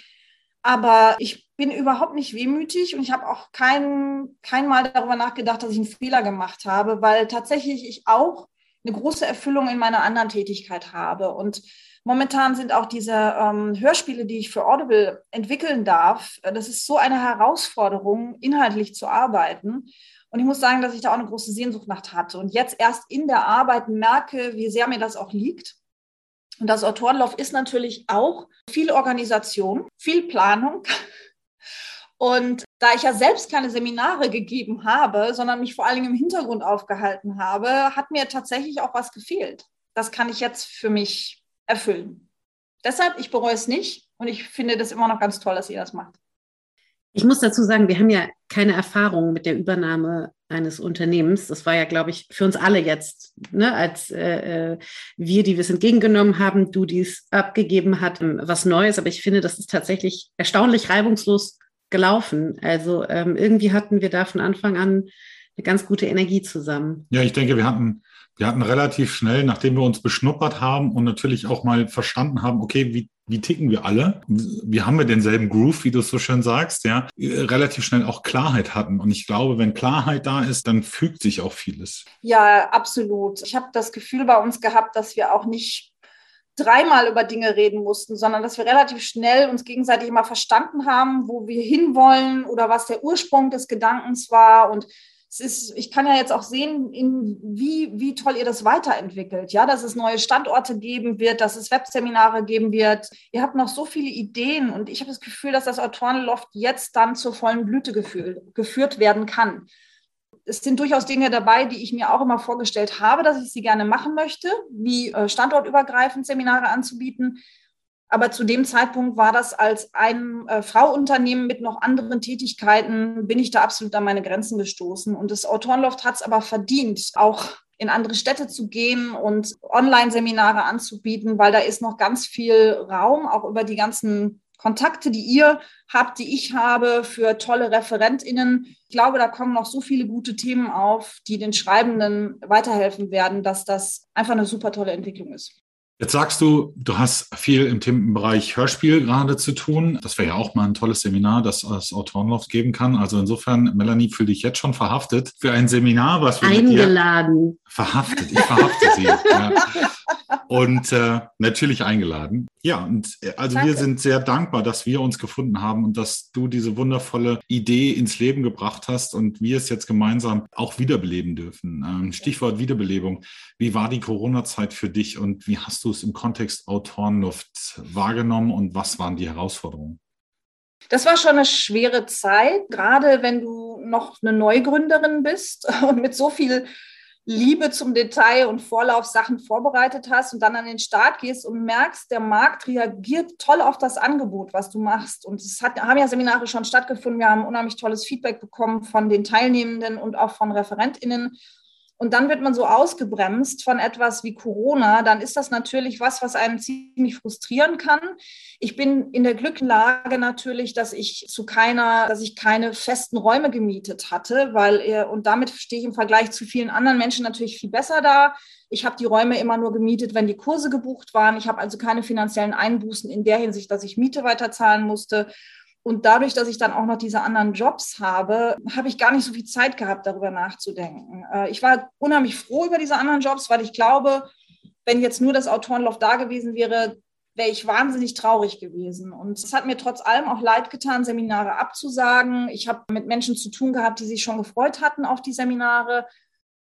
Aber 0.61 1.15
ich 1.19 1.49
bin 1.57 1.71
überhaupt 1.71 2.15
nicht 2.15 2.33
wehmütig 2.33 2.95
und 2.95 3.01
ich 3.01 3.11
habe 3.11 3.27
auch 3.27 3.51
kein, 3.51 4.37
kein 4.41 4.67
Mal 4.67 4.91
darüber 4.91 5.15
nachgedacht, 5.15 5.61
dass 5.61 5.71
ich 5.71 5.77
einen 5.77 5.85
Fehler 5.85 6.23
gemacht 6.23 6.65
habe, 6.65 7.01
weil 7.01 7.27
tatsächlich 7.27 7.87
ich 7.87 8.03
auch 8.05 8.47
eine 8.85 8.95
große 8.95 9.25
Erfüllung 9.25 9.67
in 9.69 9.77
meiner 9.77 10.03
anderen 10.03 10.29
Tätigkeit 10.29 10.93
habe. 10.93 11.33
Und 11.33 11.61
momentan 12.03 12.55
sind 12.55 12.73
auch 12.73 12.85
diese 12.85 13.35
ähm, 13.39 13.79
Hörspiele, 13.79 14.25
die 14.25 14.39
ich 14.39 14.51
für 14.51 14.65
Audible 14.65 15.23
entwickeln 15.31 15.85
darf, 15.85 16.37
das 16.41 16.67
ist 16.67 16.85
so 16.85 16.97
eine 16.97 17.21
Herausforderung, 17.21 18.35
inhaltlich 18.41 18.93
zu 18.95 19.07
arbeiten. 19.07 19.89
Und 20.33 20.39
ich 20.39 20.45
muss 20.45 20.59
sagen, 20.59 20.81
dass 20.81 20.95
ich 20.95 21.01
da 21.01 21.11
auch 21.11 21.19
eine 21.19 21.27
große 21.27 21.51
Sehnsucht 21.51 21.87
nach 21.87 22.11
hatte. 22.11 22.39
Und 22.39 22.55
jetzt 22.55 22.77
erst 22.79 23.03
in 23.07 23.27
der 23.27 23.45
Arbeit 23.45 23.87
merke, 23.87 24.55
wie 24.55 24.67
sehr 24.67 24.87
mir 24.87 24.97
das 24.97 25.15
auch 25.15 25.31
liegt. 25.31 25.75
Und 26.59 26.65
das 26.65 26.83
Autorenlauf 26.83 27.37
ist 27.37 27.53
natürlich 27.53 28.05
auch 28.07 28.47
viel 28.67 28.91
Organisation, 28.91 29.87
viel 30.01 30.27
Planung. 30.27 30.81
Und 32.17 32.63
da 32.79 32.93
ich 32.95 33.03
ja 33.03 33.13
selbst 33.13 33.51
keine 33.51 33.69
Seminare 33.69 34.31
gegeben 34.31 34.85
habe, 34.85 35.35
sondern 35.35 35.59
mich 35.59 35.75
vor 35.75 35.85
allen 35.85 35.97
Dingen 35.97 36.13
im 36.13 36.17
Hintergrund 36.17 36.63
aufgehalten 36.63 37.37
habe, 37.37 37.95
hat 37.95 38.09
mir 38.09 38.27
tatsächlich 38.27 38.81
auch 38.81 38.95
was 38.95 39.11
gefehlt. 39.11 39.67
Das 39.93 40.11
kann 40.11 40.29
ich 40.29 40.39
jetzt 40.39 40.65
für 40.65 40.89
mich 40.89 41.43
erfüllen. 41.67 42.27
Deshalb, 42.83 43.19
ich 43.19 43.29
bereue 43.29 43.53
es 43.53 43.67
nicht 43.67 44.09
und 44.17 44.27
ich 44.27 44.49
finde 44.49 44.77
das 44.77 44.91
immer 44.91 45.07
noch 45.07 45.19
ganz 45.19 45.39
toll, 45.39 45.53
dass 45.53 45.69
ihr 45.69 45.79
das 45.79 45.93
macht. 45.93 46.15
Ich 47.13 47.23
muss 47.23 47.39
dazu 47.39 47.63
sagen, 47.63 47.87
wir 47.87 47.97
haben 47.99 48.09
ja 48.09 48.27
keine 48.49 48.73
Erfahrung 48.73 49.33
mit 49.33 49.45
der 49.45 49.57
Übernahme 49.57 50.31
eines 50.49 50.79
Unternehmens. 50.79 51.47
Das 51.47 51.65
war 51.65 51.75
ja, 51.75 51.85
glaube 51.85 52.09
ich, 52.09 52.27
für 52.31 52.45
uns 52.45 52.55
alle 52.55 52.79
jetzt, 52.79 53.33
ne, 53.51 53.73
als 53.73 54.09
äh, 54.09 54.73
äh 54.73 54.77
wir, 55.17 55.43
die 55.43 55.53
wir 55.53 55.61
es 55.61 55.69
entgegengenommen 55.69 56.39
haben, 56.39 56.71
du, 56.71 56.85
die 56.85 56.99
es 56.99 57.27
abgegeben 57.31 58.01
hat, 58.01 58.21
ähm, 58.21 58.39
was 58.43 58.65
Neues. 58.65 58.97
Aber 58.97 59.07
ich 59.07 59.21
finde, 59.21 59.41
das 59.41 59.59
ist 59.59 59.69
tatsächlich 59.69 60.29
erstaunlich 60.37 60.89
reibungslos 60.89 61.59
gelaufen. 61.91 62.57
Also 62.61 63.07
ähm, 63.07 63.35
irgendwie 63.35 63.71
hatten 63.71 64.01
wir 64.01 64.09
da 64.09 64.25
von 64.25 64.41
Anfang 64.41 64.77
an 64.77 65.03
eine 65.55 65.63
ganz 65.63 65.85
gute 65.85 66.07
Energie 66.07 66.41
zusammen. 66.41 67.05
Ja, 67.11 67.21
ich 67.21 67.33
denke, 67.33 67.55
wir 67.55 67.65
hatten 67.65 68.01
wir 68.37 68.47
hatten 68.47 68.61
relativ 68.61 69.13
schnell, 69.13 69.43
nachdem 69.43 69.75
wir 69.75 69.83
uns 69.83 70.01
beschnuppert 70.01 70.59
haben 70.59 70.91
und 70.91 71.03
natürlich 71.03 71.45
auch 71.47 71.63
mal 71.63 71.87
verstanden 71.87 72.41
haben, 72.41 72.61
okay, 72.61 72.93
wie, 72.93 73.09
wie 73.27 73.41
ticken 73.41 73.69
wir 73.69 73.85
alle? 73.85 74.21
Wie 74.27 74.81
haben 74.81 74.97
wir 74.97 75.05
denselben 75.05 75.49
Groove, 75.49 75.83
wie 75.83 75.91
du 75.91 75.99
es 75.99 76.09
so 76.09 76.17
schön 76.17 76.41
sagst, 76.41 76.83
ja, 76.83 77.07
relativ 77.17 77.83
schnell 77.85 78.05
auch 78.05 78.23
Klarheit 78.23 78.73
hatten. 78.73 78.99
Und 78.99 79.11
ich 79.11 79.27
glaube, 79.27 79.57
wenn 79.57 79.73
Klarheit 79.73 80.25
da 80.25 80.43
ist, 80.43 80.67
dann 80.67 80.83
fügt 80.83 81.21
sich 81.21 81.41
auch 81.41 81.53
vieles. 81.53 82.05
Ja, 82.21 82.69
absolut. 82.69 83.41
Ich 83.43 83.55
habe 83.55 83.67
das 83.71 83.91
Gefühl 83.91 84.25
bei 84.25 84.37
uns 84.37 84.59
gehabt, 84.59 84.95
dass 84.95 85.15
wir 85.15 85.33
auch 85.33 85.45
nicht 85.45 85.93
dreimal 86.55 87.07
über 87.07 87.23
Dinge 87.23 87.55
reden 87.55 87.83
mussten, 87.83 88.15
sondern 88.15 88.43
dass 88.43 88.57
wir 88.57 88.65
relativ 88.65 89.01
schnell 89.01 89.49
uns 89.49 89.63
gegenseitig 89.63 90.07
immer 90.07 90.23
verstanden 90.23 90.85
haben, 90.85 91.27
wo 91.27 91.47
wir 91.47 91.61
hinwollen 91.61 92.45
oder 92.45 92.69
was 92.69 92.87
der 92.87 93.03
Ursprung 93.03 93.49
des 93.49 93.67
Gedankens 93.67 94.29
war 94.29 94.71
und 94.71 94.87
es 95.33 95.39
ist, 95.39 95.77
ich 95.77 95.89
kann 95.89 96.05
ja 96.05 96.15
jetzt 96.15 96.31
auch 96.31 96.43
sehen, 96.43 96.93
in 96.93 97.39
wie, 97.41 97.91
wie 97.95 98.13
toll 98.13 98.35
ihr 98.37 98.45
das 98.45 98.63
weiterentwickelt. 98.65 99.51
Ja, 99.51 99.65
dass 99.65 99.81
es 99.81 99.95
neue 99.95 100.19
Standorte 100.19 100.77
geben 100.77 101.17
wird, 101.17 101.41
dass 101.41 101.55
es 101.55 101.71
Webseminare 101.71 102.45
geben 102.45 102.71
wird. 102.71 103.09
Ihr 103.31 103.41
habt 103.41 103.55
noch 103.55 103.67
so 103.67 103.85
viele 103.85 104.09
Ideen 104.09 104.69
und 104.69 104.89
ich 104.89 104.99
habe 104.99 105.09
das 105.09 105.19
Gefühl, 105.19 105.51
dass 105.51 105.65
das 105.65 105.79
Autorenloft 105.79 106.49
jetzt 106.51 106.95
dann 106.95 107.15
zur 107.15 107.33
vollen 107.33 107.65
Blüte 107.65 107.93
geführt, 107.93 108.99
werden 108.99 109.25
kann. 109.25 109.65
Es 110.45 110.59
sind 110.59 110.79
durchaus 110.79 111.05
Dinge 111.07 111.31
dabei, 111.31 111.65
die 111.65 111.81
ich 111.81 111.93
mir 111.93 112.13
auch 112.13 112.21
immer 112.21 112.37
vorgestellt 112.37 112.99
habe, 112.99 113.23
dass 113.23 113.41
ich 113.41 113.51
sie 113.51 113.61
gerne 113.61 113.85
machen 113.85 114.13
möchte, 114.13 114.49
wie 114.69 115.13
äh, 115.13 115.29
standortübergreifend 115.29 116.27
Seminare 116.27 116.67
anzubieten. 116.67 117.41
Aber 118.13 118.29
zu 118.29 118.43
dem 118.43 118.63
Zeitpunkt 118.63 119.17
war 119.17 119.31
das 119.31 119.55
als 119.55 119.91
ein 119.95 120.47
äh, 120.47 120.61
Frauunternehmen 120.61 121.47
mit 121.47 121.61
noch 121.61 121.81
anderen 121.81 122.21
Tätigkeiten, 122.21 123.25
bin 123.25 123.39
ich 123.39 123.49
da 123.49 123.63
absolut 123.63 123.95
an 123.95 124.03
meine 124.03 124.21
Grenzen 124.21 124.59
gestoßen. 124.59 125.15
Und 125.15 125.31
das 125.31 125.47
Autorenloft 125.47 126.03
hat 126.03 126.13
es 126.13 126.21
aber 126.21 126.41
verdient, 126.41 127.09
auch 127.15 127.43
in 127.79 127.89
andere 127.89 128.13
Städte 128.13 128.45
zu 128.45 128.67
gehen 128.67 129.13
und 129.15 129.55
Online-Seminare 129.63 130.63
anzubieten, 130.63 131.39
weil 131.39 131.51
da 131.51 131.57
ist 131.57 131.81
noch 131.81 131.97
ganz 131.97 132.27
viel 132.27 132.73
Raum, 132.87 133.27
auch 133.27 133.45
über 133.45 133.63
die 133.63 133.75
ganzen 133.75 134.43
Kontakte, 134.59 135.09
die 135.09 135.23
ihr 135.23 135.59
habt, 135.91 136.19
die 136.19 136.35
ich 136.35 136.53
habe 136.53 137.03
für 137.03 137.39
tolle 137.39 137.71
ReferentInnen. 137.71 138.67
Ich 138.67 138.89
glaube, 138.89 139.17
da 139.17 139.27
kommen 139.27 139.55
noch 139.55 139.65
so 139.65 139.81
viele 139.81 140.05
gute 140.05 140.35
Themen 140.35 140.69
auf, 140.69 141.17
die 141.27 141.39
den 141.39 141.51
Schreibenden 141.51 142.39
weiterhelfen 142.45 143.09
werden, 143.09 143.41
dass 143.41 143.65
das 143.65 144.07
einfach 144.13 144.33
eine 144.33 144.45
super 144.45 144.71
tolle 144.71 144.91
Entwicklung 144.91 145.33
ist. 145.33 145.62
Jetzt 146.03 146.11
sagst 146.11 146.41
du, 146.41 146.73
du 146.75 146.97
hast 146.97 147.33
viel 147.33 147.65
im 147.65 147.79
Themenbereich 147.79 148.57
Hörspiel 148.57 149.05
gerade 149.05 149.37
zu 149.37 149.53
tun. 149.53 149.99
Das 150.03 150.17
wäre 150.17 150.27
ja 150.27 150.33
auch 150.33 150.53
mal 150.53 150.65
ein 150.65 150.73
tolles 150.73 150.99
Seminar, 150.99 151.41
das 151.41 151.61
das 151.61 151.93
Autorenloft 151.93 152.49
geben 152.49 152.73
kann. 152.73 152.97
Also 152.97 153.17
insofern, 153.17 153.71
Melanie, 153.73 154.09
fühle 154.09 154.27
dich 154.27 154.41
jetzt 154.41 154.57
schon 154.57 154.73
verhaftet 154.73 155.31
für 155.39 155.53
ein 155.53 155.69
Seminar, 155.69 156.21
was 156.21 156.41
wir 156.41 156.49
eingeladen. 156.49 157.57
verhaftet. 157.63 158.33
Ich 158.33 158.39
verhafte 158.41 158.85
sie. 158.97 159.03
ja. 159.31 159.53
Und 160.53 160.91
äh, 160.91 161.19
natürlich 161.39 161.83
eingeladen. 161.83 162.45
Ja, 162.61 162.83
und 162.83 163.17
äh, 163.23 163.33
also 163.37 163.55
Danke. 163.55 163.71
wir 163.71 163.75
sind 163.75 163.99
sehr 163.99 164.19
dankbar, 164.19 164.61
dass 164.61 164.85
wir 164.85 165.01
uns 165.01 165.17
gefunden 165.17 165.63
haben 165.63 165.83
und 165.83 165.97
dass 165.97 166.29
du 166.29 166.47
diese 166.47 166.77
wundervolle 166.77 167.39
Idee 167.47 167.89
ins 167.89 168.19
Leben 168.19 168.43
gebracht 168.43 168.87
hast 168.87 169.15
und 169.15 169.41
wir 169.41 169.57
es 169.57 169.69
jetzt 169.69 169.87
gemeinsam 169.87 170.45
auch 170.51 170.77
wiederbeleben 170.77 171.35
dürfen. 171.35 171.83
Ähm, 171.83 172.13
Stichwort 172.13 172.59
Wiederbelebung. 172.59 173.25
Wie 173.57 173.73
war 173.73 173.89
die 173.89 173.99
Corona-Zeit 173.99 174.75
für 174.75 174.91
dich 174.91 175.17
und 175.17 175.47
wie 175.47 175.57
hast 175.57 175.83
du 175.85 175.89
es 175.89 176.03
im 176.03 176.13
Kontext 176.13 176.67
Autorenluft 176.67 177.49
wahrgenommen 177.77 178.51
und 178.51 178.75
was 178.75 178.99
waren 178.99 179.15
die 179.15 179.27
Herausforderungen? 179.27 179.99
Das 180.89 181.07
war 181.07 181.17
schon 181.17 181.31
eine 181.31 181.45
schwere 181.45 182.05
Zeit, 182.05 182.61
gerade 182.69 183.23
wenn 183.23 183.41
du 183.41 183.81
noch 183.83 184.21
eine 184.21 184.37
Neugründerin 184.37 185.23
bist 185.23 185.67
und 185.81 185.99
mit 185.99 186.13
so 186.13 186.29
viel 186.29 186.67
Liebe 187.25 187.71
zum 187.71 187.93
Detail 187.93 188.47
und 188.47 188.59
Vorlauf 188.59 189.05
Sachen 189.05 189.39
vorbereitet 189.39 190.09
hast 190.11 190.33
und 190.33 190.41
dann 190.41 190.57
an 190.57 190.65
den 190.65 190.79
Start 190.79 191.19
gehst 191.19 191.45
und 191.45 191.63
merkst, 191.63 192.11
der 192.11 192.19
Markt 192.19 192.67
reagiert 192.67 193.39
toll 193.39 193.61
auf 193.61 193.77
das 193.77 193.97
Angebot, 193.97 194.53
was 194.53 194.69
du 194.69 194.79
machst. 194.79 195.25
Und 195.25 195.39
es 195.39 195.61
hat, 195.61 195.81
haben 195.81 195.97
ja 195.97 196.07
Seminare 196.07 196.47
schon 196.47 196.65
stattgefunden. 196.65 197.19
Wir 197.19 197.29
haben 197.29 197.45
unheimlich 197.45 197.77
tolles 197.77 198.05
Feedback 198.05 198.41
bekommen 198.41 198.83
von 198.83 199.07
den 199.07 199.23
Teilnehmenden 199.23 199.97
und 199.97 200.17
auch 200.17 200.35
von 200.35 200.51
ReferentInnen. 200.51 201.37
Und 202.03 202.11
dann 202.13 202.27
wird 202.27 202.41
man 202.41 202.53
so 202.53 202.65
ausgebremst 202.65 203.63
von 203.63 203.79
etwas 203.79 204.25
wie 204.25 204.33
Corona, 204.33 205.03
dann 205.03 205.21
ist 205.21 205.37
das 205.37 205.51
natürlich 205.51 206.01
was, 206.01 206.21
was 206.21 206.35
einen 206.35 206.59
ziemlich 206.59 207.15
frustrieren 207.15 207.77
kann. 207.77 208.01
Ich 208.59 208.75
bin 208.75 209.11
in 209.11 209.23
der 209.23 209.35
Glücklage 209.35 210.17
natürlich, 210.17 210.73
dass 210.73 210.91
ich 210.91 211.27
zu 211.29 211.45
keiner, 211.45 212.09
dass 212.09 212.19
ich 212.19 212.35
keine 212.35 212.73
festen 212.73 213.15
Räume 213.15 213.49
gemietet 213.49 214.11
hatte, 214.11 214.49
weil 214.53 215.07
und 215.09 215.27
damit 215.27 215.51
stehe 215.51 215.79
ich 215.79 215.85
im 215.85 215.93
Vergleich 215.93 216.31
zu 216.31 216.43
vielen 216.43 216.69
anderen 216.69 216.97
Menschen 216.97 217.23
natürlich 217.23 217.57
viel 217.57 217.69
besser 217.69 218.01
da. 218.01 218.35
Ich 218.69 218.83
habe 218.83 218.97
die 218.97 219.05
Räume 219.05 219.39
immer 219.39 219.55
nur 219.55 219.71
gemietet, 219.71 220.13
wenn 220.13 220.27
die 220.27 220.35
Kurse 220.35 220.69
gebucht 220.69 221.13
waren. 221.13 221.37
Ich 221.37 221.47
habe 221.47 221.59
also 221.59 221.77
keine 221.77 222.03
finanziellen 222.03 222.53
Einbußen 222.53 223.09
in 223.09 223.23
der 223.23 223.37
Hinsicht, 223.37 223.71
dass 223.71 223.85
ich 223.85 223.95
Miete 223.95 224.25
weiterzahlen 224.25 224.85
musste. 224.85 225.27
Und 225.83 226.05
dadurch, 226.05 226.33
dass 226.33 226.47
ich 226.47 226.57
dann 226.57 226.71
auch 226.71 226.85
noch 226.85 226.97
diese 226.97 227.21
anderen 227.21 227.53
Jobs 227.53 227.99
habe, 227.99 228.55
habe 228.75 228.87
ich 228.87 228.97
gar 228.97 229.11
nicht 229.11 229.25
so 229.25 229.33
viel 229.33 229.43
Zeit 229.43 229.75
gehabt, 229.75 230.07
darüber 230.07 230.31
nachzudenken. 230.31 231.25
Äh, 231.33 231.49
ich 231.49 231.61
war 231.61 231.89
unheimlich 231.97 232.37
froh 232.37 232.65
über 232.65 232.77
diese 232.77 232.95
anderen 232.95 233.19
Jobs, 233.19 233.49
weil 233.49 233.61
ich 233.61 233.73
glaube, 233.73 234.29
wenn 234.85 235.01
jetzt 235.01 235.21
nur 235.21 235.33
das 235.33 235.47
Autorenloft 235.47 236.01
da 236.01 236.15
gewesen 236.15 236.55
wäre, 236.55 236.97
wäre 237.35 237.49
ich 237.49 237.65
wahnsinnig 237.65 238.13
traurig 238.13 238.59
gewesen. 238.59 239.11
Und 239.11 239.39
es 239.39 239.53
hat 239.53 239.65
mir 239.65 239.75
trotz 239.75 240.01
allem 240.01 240.29
auch 240.29 240.41
leid 240.41 240.69
getan, 240.69 241.03
Seminare 241.03 241.57
abzusagen. 241.57 242.47
Ich 242.49 242.67
habe 242.67 242.93
mit 242.93 243.07
Menschen 243.07 243.35
zu 243.35 243.49
tun 243.49 243.73
gehabt, 243.73 243.99
die 243.99 244.05
sich 244.05 244.23
schon 244.23 244.37
gefreut 244.37 244.81
hatten 244.81 245.05
auf 245.05 245.21
die 245.21 245.33
Seminare. 245.33 246.05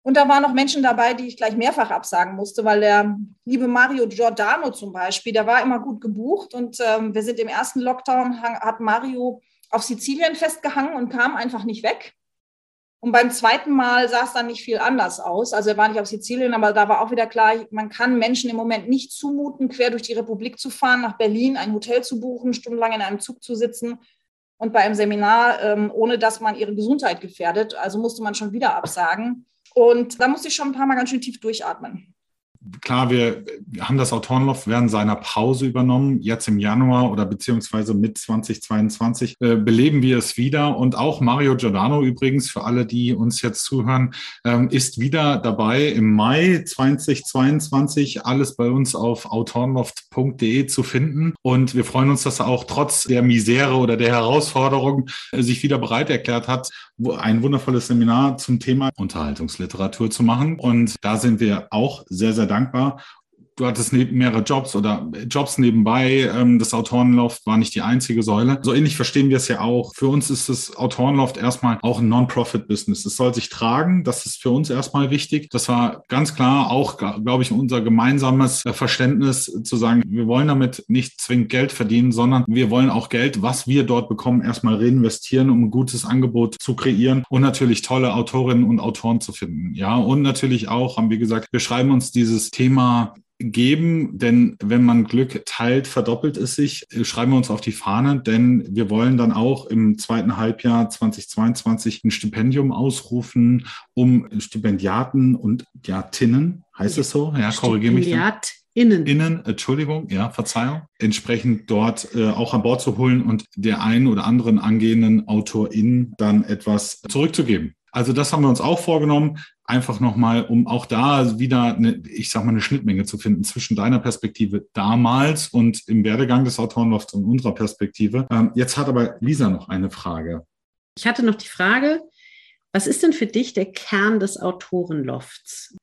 Und 0.09 0.17
da 0.17 0.27
waren 0.27 0.43
noch 0.43 0.55
Menschen 0.55 0.83
dabei, 0.83 1.13
die 1.13 1.27
ich 1.27 1.37
gleich 1.37 1.55
mehrfach 1.55 1.91
absagen 1.91 2.35
musste, 2.35 2.65
weil 2.65 2.81
der 2.81 3.15
liebe 3.45 3.69
Mario 3.69 4.09
Giordano 4.09 4.71
zum 4.71 4.91
Beispiel, 4.91 5.35
der 5.35 5.47
war 5.47 5.61
immer 5.61 5.81
gut 5.81 6.01
gebucht. 6.01 6.55
Und 6.55 6.79
ähm, 6.81 7.15
wir 7.15 7.23
sind 7.23 7.39
im 7.39 7.47
ersten 7.47 7.81
Lockdown, 7.81 8.41
hat 8.41 8.81
Mario 8.81 9.43
auf 9.69 9.83
Sizilien 9.83 10.35
festgehangen 10.35 10.95
und 10.95 11.11
kam 11.11 11.37
einfach 11.37 11.65
nicht 11.65 11.83
weg. 11.83 12.15
Und 13.01 13.13
beim 13.13 13.31
zweiten 13.31 13.71
Mal 13.71 14.09
sah 14.09 14.25
es 14.25 14.33
dann 14.33 14.47
nicht 14.47 14.63
viel 14.63 14.79
anders 14.79 15.21
aus. 15.21 15.53
Also 15.53 15.69
er 15.69 15.77
war 15.77 15.89
nicht 15.89 16.01
auf 16.01 16.07
Sizilien, 16.07 16.55
aber 16.55 16.73
da 16.73 16.89
war 16.89 17.03
auch 17.03 17.11
wieder 17.11 17.27
klar, 17.27 17.57
man 17.71 17.91
kann 17.91 18.19
Menschen 18.19 18.49
im 18.49 18.57
Moment 18.57 18.89
nicht 18.89 19.13
zumuten, 19.13 19.69
quer 19.69 19.91
durch 19.91 20.05
die 20.05 20.15
Republik 20.15 20.59
zu 20.59 20.71
fahren, 20.71 21.03
nach 21.03 21.19
Berlin 21.19 21.59
ein 21.59 21.75
Hotel 21.75 22.03
zu 22.03 22.19
buchen, 22.19 22.55
stundenlang 22.55 22.93
in 22.93 23.03
einem 23.03 23.21
Zug 23.21 23.43
zu 23.43 23.55
sitzen 23.55 23.99
und 24.57 24.73
bei 24.73 24.81
einem 24.81 24.95
Seminar, 24.95 25.63
ähm, 25.63 25.93
ohne 25.95 26.19
dass 26.19 26.41
man 26.41 26.57
ihre 26.57 26.75
Gesundheit 26.75 27.21
gefährdet. 27.21 27.75
Also 27.75 27.99
musste 27.99 28.23
man 28.23 28.35
schon 28.35 28.53
wieder 28.53 28.75
absagen. 28.75 29.45
Und 29.79 30.21
da 30.21 30.27
musste 30.27 30.49
ich 30.49 30.57
schon 30.57 30.71
ein 30.71 30.73
paar 30.73 30.87
Mal 30.87 30.97
ganz 30.97 31.11
schön 31.11 31.21
tief 31.21 31.39
durchatmen 31.39 32.13
klar, 32.81 33.11
wir, 33.11 33.45
wir, 33.67 33.89
haben 33.89 33.99
das 33.99 34.13
Autorenloft 34.13 34.67
während 34.67 34.91
seiner 34.91 35.17
Pause 35.17 35.67
übernommen. 35.67 36.21
Jetzt 36.21 36.49
im 36.49 36.59
Januar 36.59 37.11
oder 37.11 37.25
beziehungsweise 37.25 37.95
mit 37.95 38.19
2022 38.19 39.37
äh, 39.41 39.57
beleben 39.57 40.03
wir 40.03 40.19
es 40.19 40.37
wieder. 40.37 40.77
Und 40.77 40.97
auch 40.97 41.21
Mario 41.21 41.57
Giordano 41.57 42.03
übrigens, 42.03 42.51
für 42.51 42.65
alle, 42.65 42.87
die 42.87 43.15
uns 43.15 43.43
jetzt 43.43 43.65
zuhören, 43.65 44.15
ähm, 44.45 44.69
ist 44.71 44.99
wieder 44.99 45.39
dabei 45.39 45.87
im 45.87 46.13
Mai 46.15 46.65
2022. 46.67 48.27
Alles 48.27 48.57
bei 48.57 48.69
uns 48.69 48.95
auf 48.95 49.27
autorenloft.de 49.27 50.67
zu 50.67 50.83
finden. 50.83 51.35
Und 51.43 51.75
wir 51.75 51.85
freuen 51.85 52.11
uns, 52.11 52.23
dass 52.23 52.41
er 52.41 52.49
auch 52.49 52.65
trotz 52.65 53.05
der 53.05 53.23
Misere 53.23 53.77
oder 53.77 53.97
der 53.97 54.11
Herausforderung 54.11 55.09
äh, 55.33 55.43
sich 55.43 55.63
wieder 55.63 55.79
bereit 55.79 56.11
erklärt 56.11 56.49
hat, 56.49 56.71
ein 57.19 57.43
wundervolles 57.43 57.87
Seminar 57.87 58.39
zum 58.39 58.59
Thema 58.59 58.91
Unterhaltungsliteratur 58.97 60.11
zu 60.11 60.23
machen. 60.25 60.59
Und 60.59 60.97
da 61.03 61.17
sind 61.17 61.39
wir 61.39 61.69
auch 61.71 62.05
sehr, 62.09 62.33
sehr 62.33 62.48
dankbar 62.49 63.03
du 63.59 63.67
hattest 63.67 63.93
mehrere 63.93 64.43
Jobs 64.43 64.75
oder 64.77 65.11
Jobs 65.29 65.59
nebenbei. 65.59 66.31
Ähm, 66.35 66.59
das 66.59 66.73
Autorenloft 66.73 67.45
war 67.47 67.59
nicht 67.59 67.75
die 67.75 67.83
einzige 67.83 68.23
Säule. 68.23 68.59
So 68.63 68.73
ähnlich 68.73 68.97
verstehen 68.97 69.29
wir 69.29 69.37
es 69.37 69.49
ja 69.49 69.61
auch. 69.61 69.95
Für 69.95 70.09
uns 70.09 70.31
ist 70.31 70.49
das 70.49 70.77
Autorenloft 70.77 71.37
erstmal 71.37 71.79
auch 71.83 71.99
ein 71.99 72.09
Non-Profit-Business. 72.09 73.05
Es 73.05 73.17
soll 73.17 73.35
sich 73.35 73.49
tragen. 73.49 74.05
Das 74.05 74.27
ist 74.27 74.41
für 74.41 74.51
uns 74.51 74.71
erstmal 74.71 75.11
wichtig. 75.11 75.51
Das 75.51 75.69
war 75.69 76.05
ganz 76.09 76.35
klar 76.35 76.71
auch, 76.71 76.97
glaube 76.97 77.43
ich, 77.43 77.53
unser 77.53 77.81
gemeinsames 77.81 78.65
äh, 78.65 78.73
Verständnis 78.73 79.45
zu 79.65 79.77
sagen, 79.77 80.03
wir 80.07 80.27
wollen 80.27 80.49
damit 80.49 80.85
nicht 80.89 81.21
zwingend 81.21 81.49
Geld 81.49 81.73
verdienen, 81.73 82.13
sondern 82.13 82.45
wir 82.47 82.71
wollen 82.71 82.91
auch 82.91 83.09
Geld, 83.09 83.43
was 83.43 83.67
wir 83.67 83.83
dort 83.85 84.09
bekommen, 84.09 84.43
erstmal 84.43 84.77
reinvestieren, 84.77 85.51
um 85.51 85.65
ein 85.65 85.71
gutes 85.71 86.05
Angebot 86.05 86.57
zu 86.61 86.77
kreieren 86.77 87.25
und 87.29 87.43
natürlich 87.43 87.83
tolle 87.83 88.15
Autorinnen 88.15 88.65
und 88.65 88.79
Autoren 88.81 89.21
zu 89.21 89.33
finden. 89.33 89.75
Ja, 89.75 89.97
und 89.97 90.23
natürlich 90.23 90.69
auch, 90.69 90.97
haben 90.97 91.11
wir 91.11 91.19
gesagt, 91.19 91.49
wir 91.51 91.61
schreiben 91.61 91.91
uns 91.91 92.13
dieses 92.13 92.51
Thema 92.51 93.15
geben, 93.39 94.19
denn 94.19 94.57
wenn 94.63 94.83
man 94.83 95.05
Glück 95.05 95.45
teilt, 95.47 95.87
verdoppelt 95.87 96.37
es 96.37 96.55
sich. 96.55 96.87
Schreiben 97.03 97.33
wir 97.33 97.37
uns 97.37 97.51
auf 97.51 97.61
die 97.61 97.73
Fahne, 97.73 98.21
denn 98.21 98.67
wir 98.69 98.91
wollen 98.91 99.17
dann 99.17 99.33
auch 99.33 99.67
im 99.67 99.99
zweiten 99.99 100.37
Halbjahr 100.37 100.91
2022 100.91 102.05
ein 102.05 102.11
Stipendium 102.11 102.73
ausrufen, 102.73 103.67
um 103.95 104.29
Stipendiaten 104.39 105.37
und 105.37 105.65
Diatinnen, 105.75 106.65
heißt 106.77 106.99
es 106.99 107.11
so? 107.11 107.33
Ja, 107.37 107.51
korrigiere 107.53 107.95
mich. 107.95 108.09
Innen. 108.75 109.07
Innen, 109.07 109.45
Entschuldigung, 109.45 110.09
ja, 110.09 110.31
Verzeihung, 110.31 110.83
entsprechend 111.01 111.69
dort 111.69 112.15
äh, 112.15 112.29
auch 112.29 112.55
an 112.55 112.63
Bord 112.63 112.81
zu 112.81 112.97
holen 112.97 113.23
und 113.23 113.45
der 113.57 113.83
einen 113.83 114.07
oder 114.07 114.25
anderen 114.25 114.61
angehenden 114.61 115.27
AutorInnen 115.27 116.15
dann 116.17 116.45
etwas 116.45 117.01
zurückzugeben. 117.09 117.75
Also 117.99 118.13
das 118.13 118.33
haben 118.33 118.43
wir 118.43 118.49
uns 118.49 118.61
auch 118.61 118.79
vorgenommen, 118.79 119.45
einfach 119.65 119.99
nochmal, 119.99 120.45
um 120.45 120.69
auch 120.69 120.87
da 120.87 121.41
wieder, 121.41 121.75
eine, 121.75 122.01
ich 122.07 122.31
sag 122.31 122.45
mal, 122.45 122.51
eine 122.51 122.61
Schnittmenge 122.61 123.05
zu 123.05 123.19
finden 123.19 123.43
zwischen 123.43 123.75
deiner 123.75 123.99
Perspektive 123.99 124.69
damals 124.73 125.49
und 125.49 125.83
im 125.89 126.05
Werdegang 126.05 126.45
des 126.45 126.61
Autorenlofts 126.61 127.15
und 127.15 127.25
unserer 127.25 127.57
Perspektive. 127.57 128.29
Ähm, 128.31 128.53
jetzt 128.55 128.77
hat 128.77 128.87
aber 128.87 129.17
Lisa 129.19 129.51
noch 129.51 129.69
eine 129.69 129.91
Frage. 129.91 130.47
Ich 130.97 131.09
hatte 131.09 131.25
noch 131.25 131.35
die 131.35 131.49
Frage, 131.49 132.01
was 132.73 132.87
ist 132.87 133.03
denn 133.03 133.13
für 133.13 133.27
dich 133.27 133.53
der 133.53 133.67
Kern 133.67 134.21
des 134.21 134.41
Autorenlofts? 134.41 135.75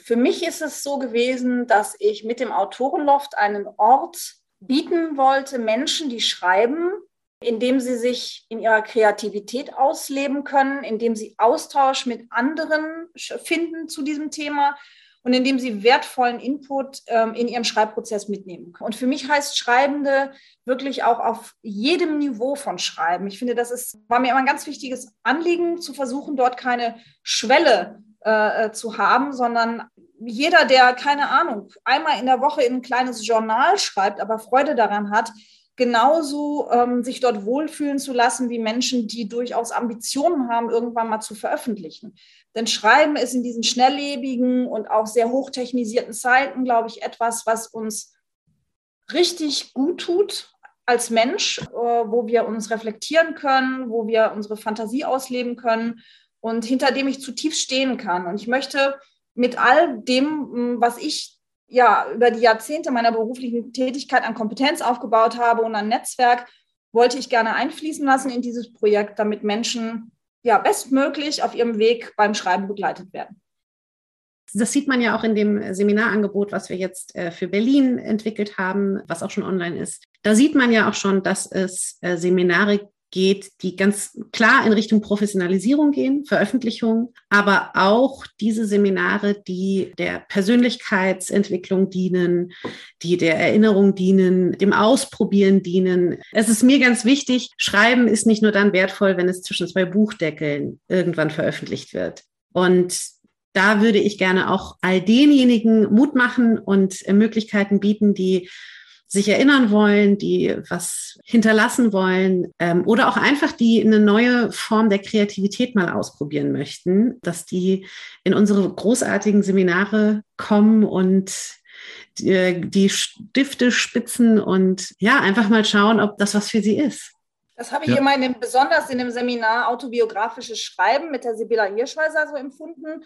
Für 0.00 0.16
mich 0.16 0.42
ist 0.42 0.62
es 0.62 0.82
so 0.82 0.98
gewesen, 0.98 1.66
dass 1.66 1.96
ich 1.98 2.24
mit 2.24 2.40
dem 2.40 2.50
Autorenloft 2.50 3.36
einen 3.36 3.66
Ort 3.76 4.36
bieten 4.60 5.18
wollte, 5.18 5.58
Menschen, 5.58 6.08
die 6.08 6.22
schreiben, 6.22 6.92
indem 7.40 7.80
sie 7.80 7.96
sich 7.96 8.46
in 8.48 8.60
ihrer 8.60 8.82
Kreativität 8.82 9.74
ausleben 9.74 10.44
können, 10.44 10.84
indem 10.84 11.14
sie 11.14 11.34
Austausch 11.38 12.06
mit 12.06 12.26
anderen 12.30 13.08
finden 13.16 13.88
zu 13.88 14.02
diesem 14.02 14.30
Thema 14.30 14.76
und 15.22 15.32
indem 15.32 15.58
sie 15.58 15.82
wertvollen 15.82 16.38
Input 16.38 17.02
ähm, 17.08 17.34
in 17.34 17.48
ihrem 17.48 17.64
Schreibprozess 17.64 18.28
mitnehmen 18.28 18.72
können. 18.72 18.86
Und 18.86 18.94
für 18.94 19.08
mich 19.08 19.28
heißt 19.28 19.58
Schreibende 19.58 20.30
wirklich 20.64 21.02
auch 21.02 21.18
auf 21.18 21.54
jedem 21.62 22.18
Niveau 22.18 22.54
von 22.54 22.78
Schreiben. 22.78 23.26
Ich 23.26 23.38
finde, 23.38 23.56
das 23.56 23.72
ist, 23.72 23.98
war 24.08 24.20
mir 24.20 24.30
immer 24.30 24.38
ein 24.38 24.46
ganz 24.46 24.68
wichtiges 24.68 25.12
Anliegen, 25.24 25.80
zu 25.80 25.94
versuchen, 25.94 26.36
dort 26.36 26.56
keine 26.56 27.00
Schwelle 27.24 28.04
äh, 28.20 28.70
zu 28.70 28.98
haben, 28.98 29.32
sondern 29.32 29.88
jeder, 30.20 30.64
der, 30.64 30.94
keine 30.94 31.28
Ahnung, 31.28 31.70
einmal 31.84 32.20
in 32.20 32.26
der 32.26 32.40
Woche 32.40 32.62
in 32.62 32.74
ein 32.74 32.82
kleines 32.82 33.26
Journal 33.26 33.78
schreibt, 33.78 34.20
aber 34.20 34.38
Freude 34.38 34.76
daran 34.76 35.10
hat, 35.10 35.32
genauso 35.76 36.70
ähm, 36.70 37.04
sich 37.04 37.20
dort 37.20 37.44
wohlfühlen 37.44 37.98
zu 37.98 38.12
lassen 38.12 38.48
wie 38.48 38.58
Menschen, 38.58 39.06
die 39.06 39.28
durchaus 39.28 39.72
Ambitionen 39.72 40.48
haben, 40.48 40.70
irgendwann 40.70 41.08
mal 41.08 41.20
zu 41.20 41.34
veröffentlichen. 41.34 42.16
Denn 42.54 42.66
Schreiben 42.66 43.16
ist 43.16 43.34
in 43.34 43.42
diesen 43.42 43.62
schnelllebigen 43.62 44.66
und 44.66 44.90
auch 44.90 45.06
sehr 45.06 45.30
hochtechnisierten 45.30 46.14
Zeiten, 46.14 46.64
glaube 46.64 46.88
ich, 46.88 47.02
etwas, 47.02 47.46
was 47.46 47.66
uns 47.66 48.14
richtig 49.12 49.74
gut 49.74 50.00
tut 50.00 50.50
als 50.86 51.10
Mensch, 51.10 51.58
äh, 51.58 51.74
wo 51.74 52.26
wir 52.26 52.46
uns 52.46 52.70
reflektieren 52.70 53.34
können, 53.34 53.90
wo 53.90 54.06
wir 54.06 54.32
unsere 54.34 54.56
Fantasie 54.56 55.04
ausleben 55.04 55.56
können 55.56 56.00
und 56.40 56.64
hinter 56.64 56.92
dem 56.92 57.08
ich 57.08 57.20
zutiefst 57.20 57.60
stehen 57.60 57.98
kann. 57.98 58.26
Und 58.26 58.40
ich 58.40 58.46
möchte 58.46 58.98
mit 59.34 59.58
all 59.58 59.98
dem, 59.98 60.80
was 60.80 60.96
ich 60.96 61.35
ja, 61.68 62.06
über 62.14 62.30
die 62.30 62.40
Jahrzehnte 62.40 62.90
meiner 62.90 63.12
beruflichen 63.12 63.72
Tätigkeit 63.72 64.24
an 64.24 64.34
Kompetenz 64.34 64.80
aufgebaut 64.80 65.38
habe 65.38 65.62
und 65.62 65.74
an 65.74 65.88
Netzwerk, 65.88 66.46
wollte 66.92 67.18
ich 67.18 67.28
gerne 67.28 67.54
einfließen 67.54 68.06
lassen 68.06 68.30
in 68.30 68.42
dieses 68.42 68.72
Projekt, 68.72 69.18
damit 69.18 69.42
Menschen 69.42 70.12
ja 70.42 70.58
bestmöglich 70.58 71.42
auf 71.42 71.54
ihrem 71.54 71.78
Weg 71.78 72.14
beim 72.16 72.34
Schreiben 72.34 72.68
begleitet 72.68 73.12
werden. 73.12 73.40
Das 74.54 74.72
sieht 74.72 74.86
man 74.86 75.00
ja 75.00 75.18
auch 75.18 75.24
in 75.24 75.34
dem 75.34 75.74
Seminarangebot, 75.74 76.52
was 76.52 76.70
wir 76.70 76.76
jetzt 76.76 77.14
äh, 77.16 77.30
für 77.32 77.48
Berlin 77.48 77.98
entwickelt 77.98 78.56
haben, 78.56 79.00
was 79.08 79.22
auch 79.22 79.30
schon 79.30 79.42
online 79.42 79.78
ist. 79.78 80.04
Da 80.22 80.34
sieht 80.34 80.54
man 80.54 80.72
ja 80.72 80.88
auch 80.88 80.94
schon, 80.94 81.22
dass 81.22 81.50
es 81.50 81.98
äh, 82.00 82.16
Seminare 82.16 82.88
geht, 83.10 83.50
die 83.62 83.76
ganz 83.76 84.18
klar 84.32 84.66
in 84.66 84.72
Richtung 84.72 85.00
Professionalisierung 85.00 85.92
gehen, 85.92 86.24
Veröffentlichung, 86.26 87.14
aber 87.28 87.70
auch 87.74 88.26
diese 88.40 88.66
Seminare, 88.66 89.42
die 89.46 89.92
der 89.98 90.20
Persönlichkeitsentwicklung 90.28 91.90
dienen, 91.90 92.52
die 93.02 93.16
der 93.16 93.38
Erinnerung 93.38 93.94
dienen, 93.94 94.52
dem 94.58 94.72
Ausprobieren 94.72 95.62
dienen. 95.62 96.18
Es 96.32 96.48
ist 96.48 96.62
mir 96.62 96.78
ganz 96.78 97.04
wichtig, 97.04 97.50
Schreiben 97.56 98.08
ist 98.08 98.26
nicht 98.26 98.42
nur 98.42 98.52
dann 98.52 98.72
wertvoll, 98.72 99.16
wenn 99.16 99.28
es 99.28 99.42
zwischen 99.42 99.68
zwei 99.68 99.84
Buchdeckeln 99.84 100.80
irgendwann 100.88 101.30
veröffentlicht 101.30 101.94
wird. 101.94 102.24
Und 102.52 102.98
da 103.52 103.80
würde 103.80 103.98
ich 103.98 104.18
gerne 104.18 104.50
auch 104.50 104.76
all 104.82 105.00
denjenigen 105.00 105.92
Mut 105.92 106.14
machen 106.14 106.58
und 106.58 107.02
Möglichkeiten 107.10 107.80
bieten, 107.80 108.12
die 108.12 108.50
sich 109.08 109.28
erinnern 109.28 109.70
wollen, 109.70 110.18
die 110.18 110.56
was 110.68 111.18
hinterlassen 111.24 111.92
wollen 111.92 112.52
ähm, 112.58 112.86
oder 112.86 113.08
auch 113.08 113.16
einfach 113.16 113.52
die 113.52 113.84
eine 113.84 114.00
neue 114.00 114.50
Form 114.50 114.90
der 114.90 114.98
Kreativität 114.98 115.74
mal 115.74 115.92
ausprobieren 115.92 116.50
möchten, 116.52 117.20
dass 117.22 117.46
die 117.46 117.86
in 118.24 118.34
unsere 118.34 118.68
großartigen 118.68 119.42
Seminare 119.42 120.22
kommen 120.36 120.84
und 120.84 121.32
die, 122.18 122.30
äh, 122.30 122.60
die 122.60 122.88
Stifte 122.88 123.70
spitzen 123.70 124.40
und 124.40 124.94
ja, 124.98 125.20
einfach 125.20 125.48
mal 125.48 125.64
schauen, 125.64 126.00
ob 126.00 126.18
das 126.18 126.34
was 126.34 126.50
für 126.50 126.60
sie 126.60 126.78
ist. 126.78 127.12
Das 127.56 127.72
habe 127.72 127.84
ich 127.84 127.90
ja. 127.90 127.96
immer 127.96 128.14
in 128.14 128.20
dem, 128.20 128.38
besonders 128.38 128.90
in 128.90 128.98
dem 128.98 129.10
Seminar 129.10 129.68
Autobiografisches 129.68 130.60
Schreiben 130.60 131.10
mit 131.10 131.24
der 131.24 131.36
Sibylla 131.36 131.64
Hirschweiser 131.64 132.26
so 132.28 132.36
empfunden, 132.36 133.02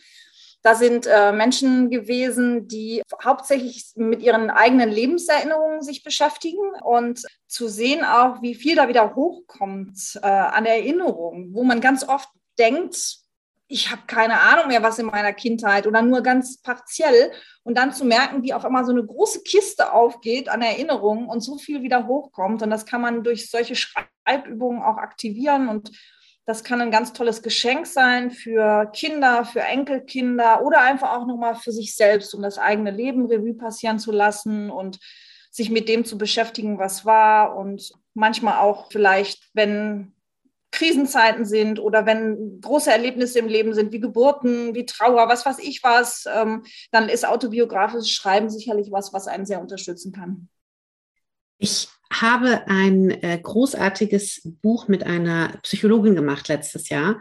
da 0.63 0.75
sind 0.75 1.07
äh, 1.07 1.33
Menschen 1.33 1.91
gewesen, 1.91 2.69
die 2.69 3.03
hauptsächlich 3.25 3.93
mit 3.97 4.23
ihren 4.23 4.51
eigenen 4.51 4.91
Lebenserinnerungen 4.91 5.83
sich 5.83 6.03
beschäftigen 6.03 6.73
und 6.83 7.25
zu 7.47 7.69
sehen 7.69 8.05
auch, 8.05 8.43
wie 8.43 8.55
viel 8.55 8.77
da 8.77 8.89
wieder 8.89 9.15
hochkommt 9.15 10.19
äh, 10.23 10.27
an 10.27 10.67
Erinnerungen, 10.67 11.55
wo 11.55 11.65
man 11.65 11.81
ganz 11.81 12.07
oft 12.07 12.29
denkt, 12.59 13.21
ich 13.73 13.91
habe 13.91 14.03
keine 14.09 14.41
Ahnung 14.41 14.67
mehr, 14.67 14.83
was 14.83 14.99
in 14.99 15.07
meiner 15.07 15.33
Kindheit 15.33 15.87
oder 15.87 16.03
nur 16.03 16.23
ganz 16.23 16.61
partiell. 16.61 17.31
Und 17.63 17.79
dann 17.79 17.93
zu 17.93 18.05
merken, 18.05 18.43
wie 18.43 18.53
auf 18.53 18.65
einmal 18.65 18.85
so 18.85 18.91
eine 18.91 19.07
große 19.07 19.43
Kiste 19.45 19.93
aufgeht 19.93 20.49
an 20.49 20.61
Erinnerungen 20.61 21.29
und 21.29 21.41
so 21.41 21.57
viel 21.57 21.83
wieder 21.83 22.09
hochkommt. 22.09 22.63
Und 22.63 22.71
das 22.71 22.85
kann 22.85 23.01
man 23.01 23.23
durch 23.23 23.49
solche 23.49 23.77
Schreibübungen 23.77 24.83
auch 24.83 24.97
aktivieren. 24.97 25.69
Und 25.69 25.93
das 26.51 26.65
kann 26.65 26.81
ein 26.81 26.91
ganz 26.91 27.13
tolles 27.13 27.43
Geschenk 27.43 27.87
sein 27.87 28.33
für 28.33 28.91
Kinder, 28.93 29.45
für 29.45 29.61
Enkelkinder 29.61 30.63
oder 30.65 30.81
einfach 30.81 31.13
auch 31.17 31.25
nochmal 31.25 31.55
für 31.55 31.71
sich 31.71 31.95
selbst, 31.95 32.35
um 32.35 32.43
das 32.43 32.59
eigene 32.59 32.91
Leben 32.91 33.27
Revue 33.27 33.55
passieren 33.55 34.01
zu 34.01 34.11
lassen 34.11 34.69
und 34.69 34.99
sich 35.53 35.71
mit 35.71 35.89
dem 35.89 36.05
zu 36.05 36.19
beschäftigen, 36.19 36.81
was 36.81 37.07
war. 37.07 37.57
Und 37.57 37.93
manchmal 38.15 38.59
auch 38.59 38.91
vielleicht, 38.91 39.49
wenn 39.55 40.13
Krisenzeiten 40.73 41.45
sind 41.45 41.79
oder 41.79 42.05
wenn 42.05 42.61
große 42.61 42.91
Erlebnisse 42.91 43.39
im 43.39 43.47
Leben 43.47 43.73
sind, 43.73 43.93
wie 43.93 44.01
Geburten, 44.01 44.75
wie 44.75 44.87
Trauer, 44.87 45.29
was 45.29 45.47
weiß 45.47 45.61
ich 45.61 45.85
was, 45.85 46.25
ähm, 46.35 46.65
dann 46.91 47.09
ist 47.09 47.25
autobiografisches 47.25 48.11
Schreiben 48.11 48.51
sicherlich 48.51 48.91
was, 48.91 49.13
was 49.13 49.29
einen 49.29 49.47
sehr 49.47 49.61
unterstützen 49.61 50.11
kann. 50.11 50.49
Ich 51.59 51.87
habe 52.13 52.67
ein 52.67 53.11
äh, 53.11 53.39
großartiges 53.43 54.43
Buch 54.63 54.89
mit 54.89 55.05
einer 55.05 55.59
Psychologin 55.63 56.15
gemacht 56.15 56.49
letztes 56.49 56.89
Jahr, 56.89 57.21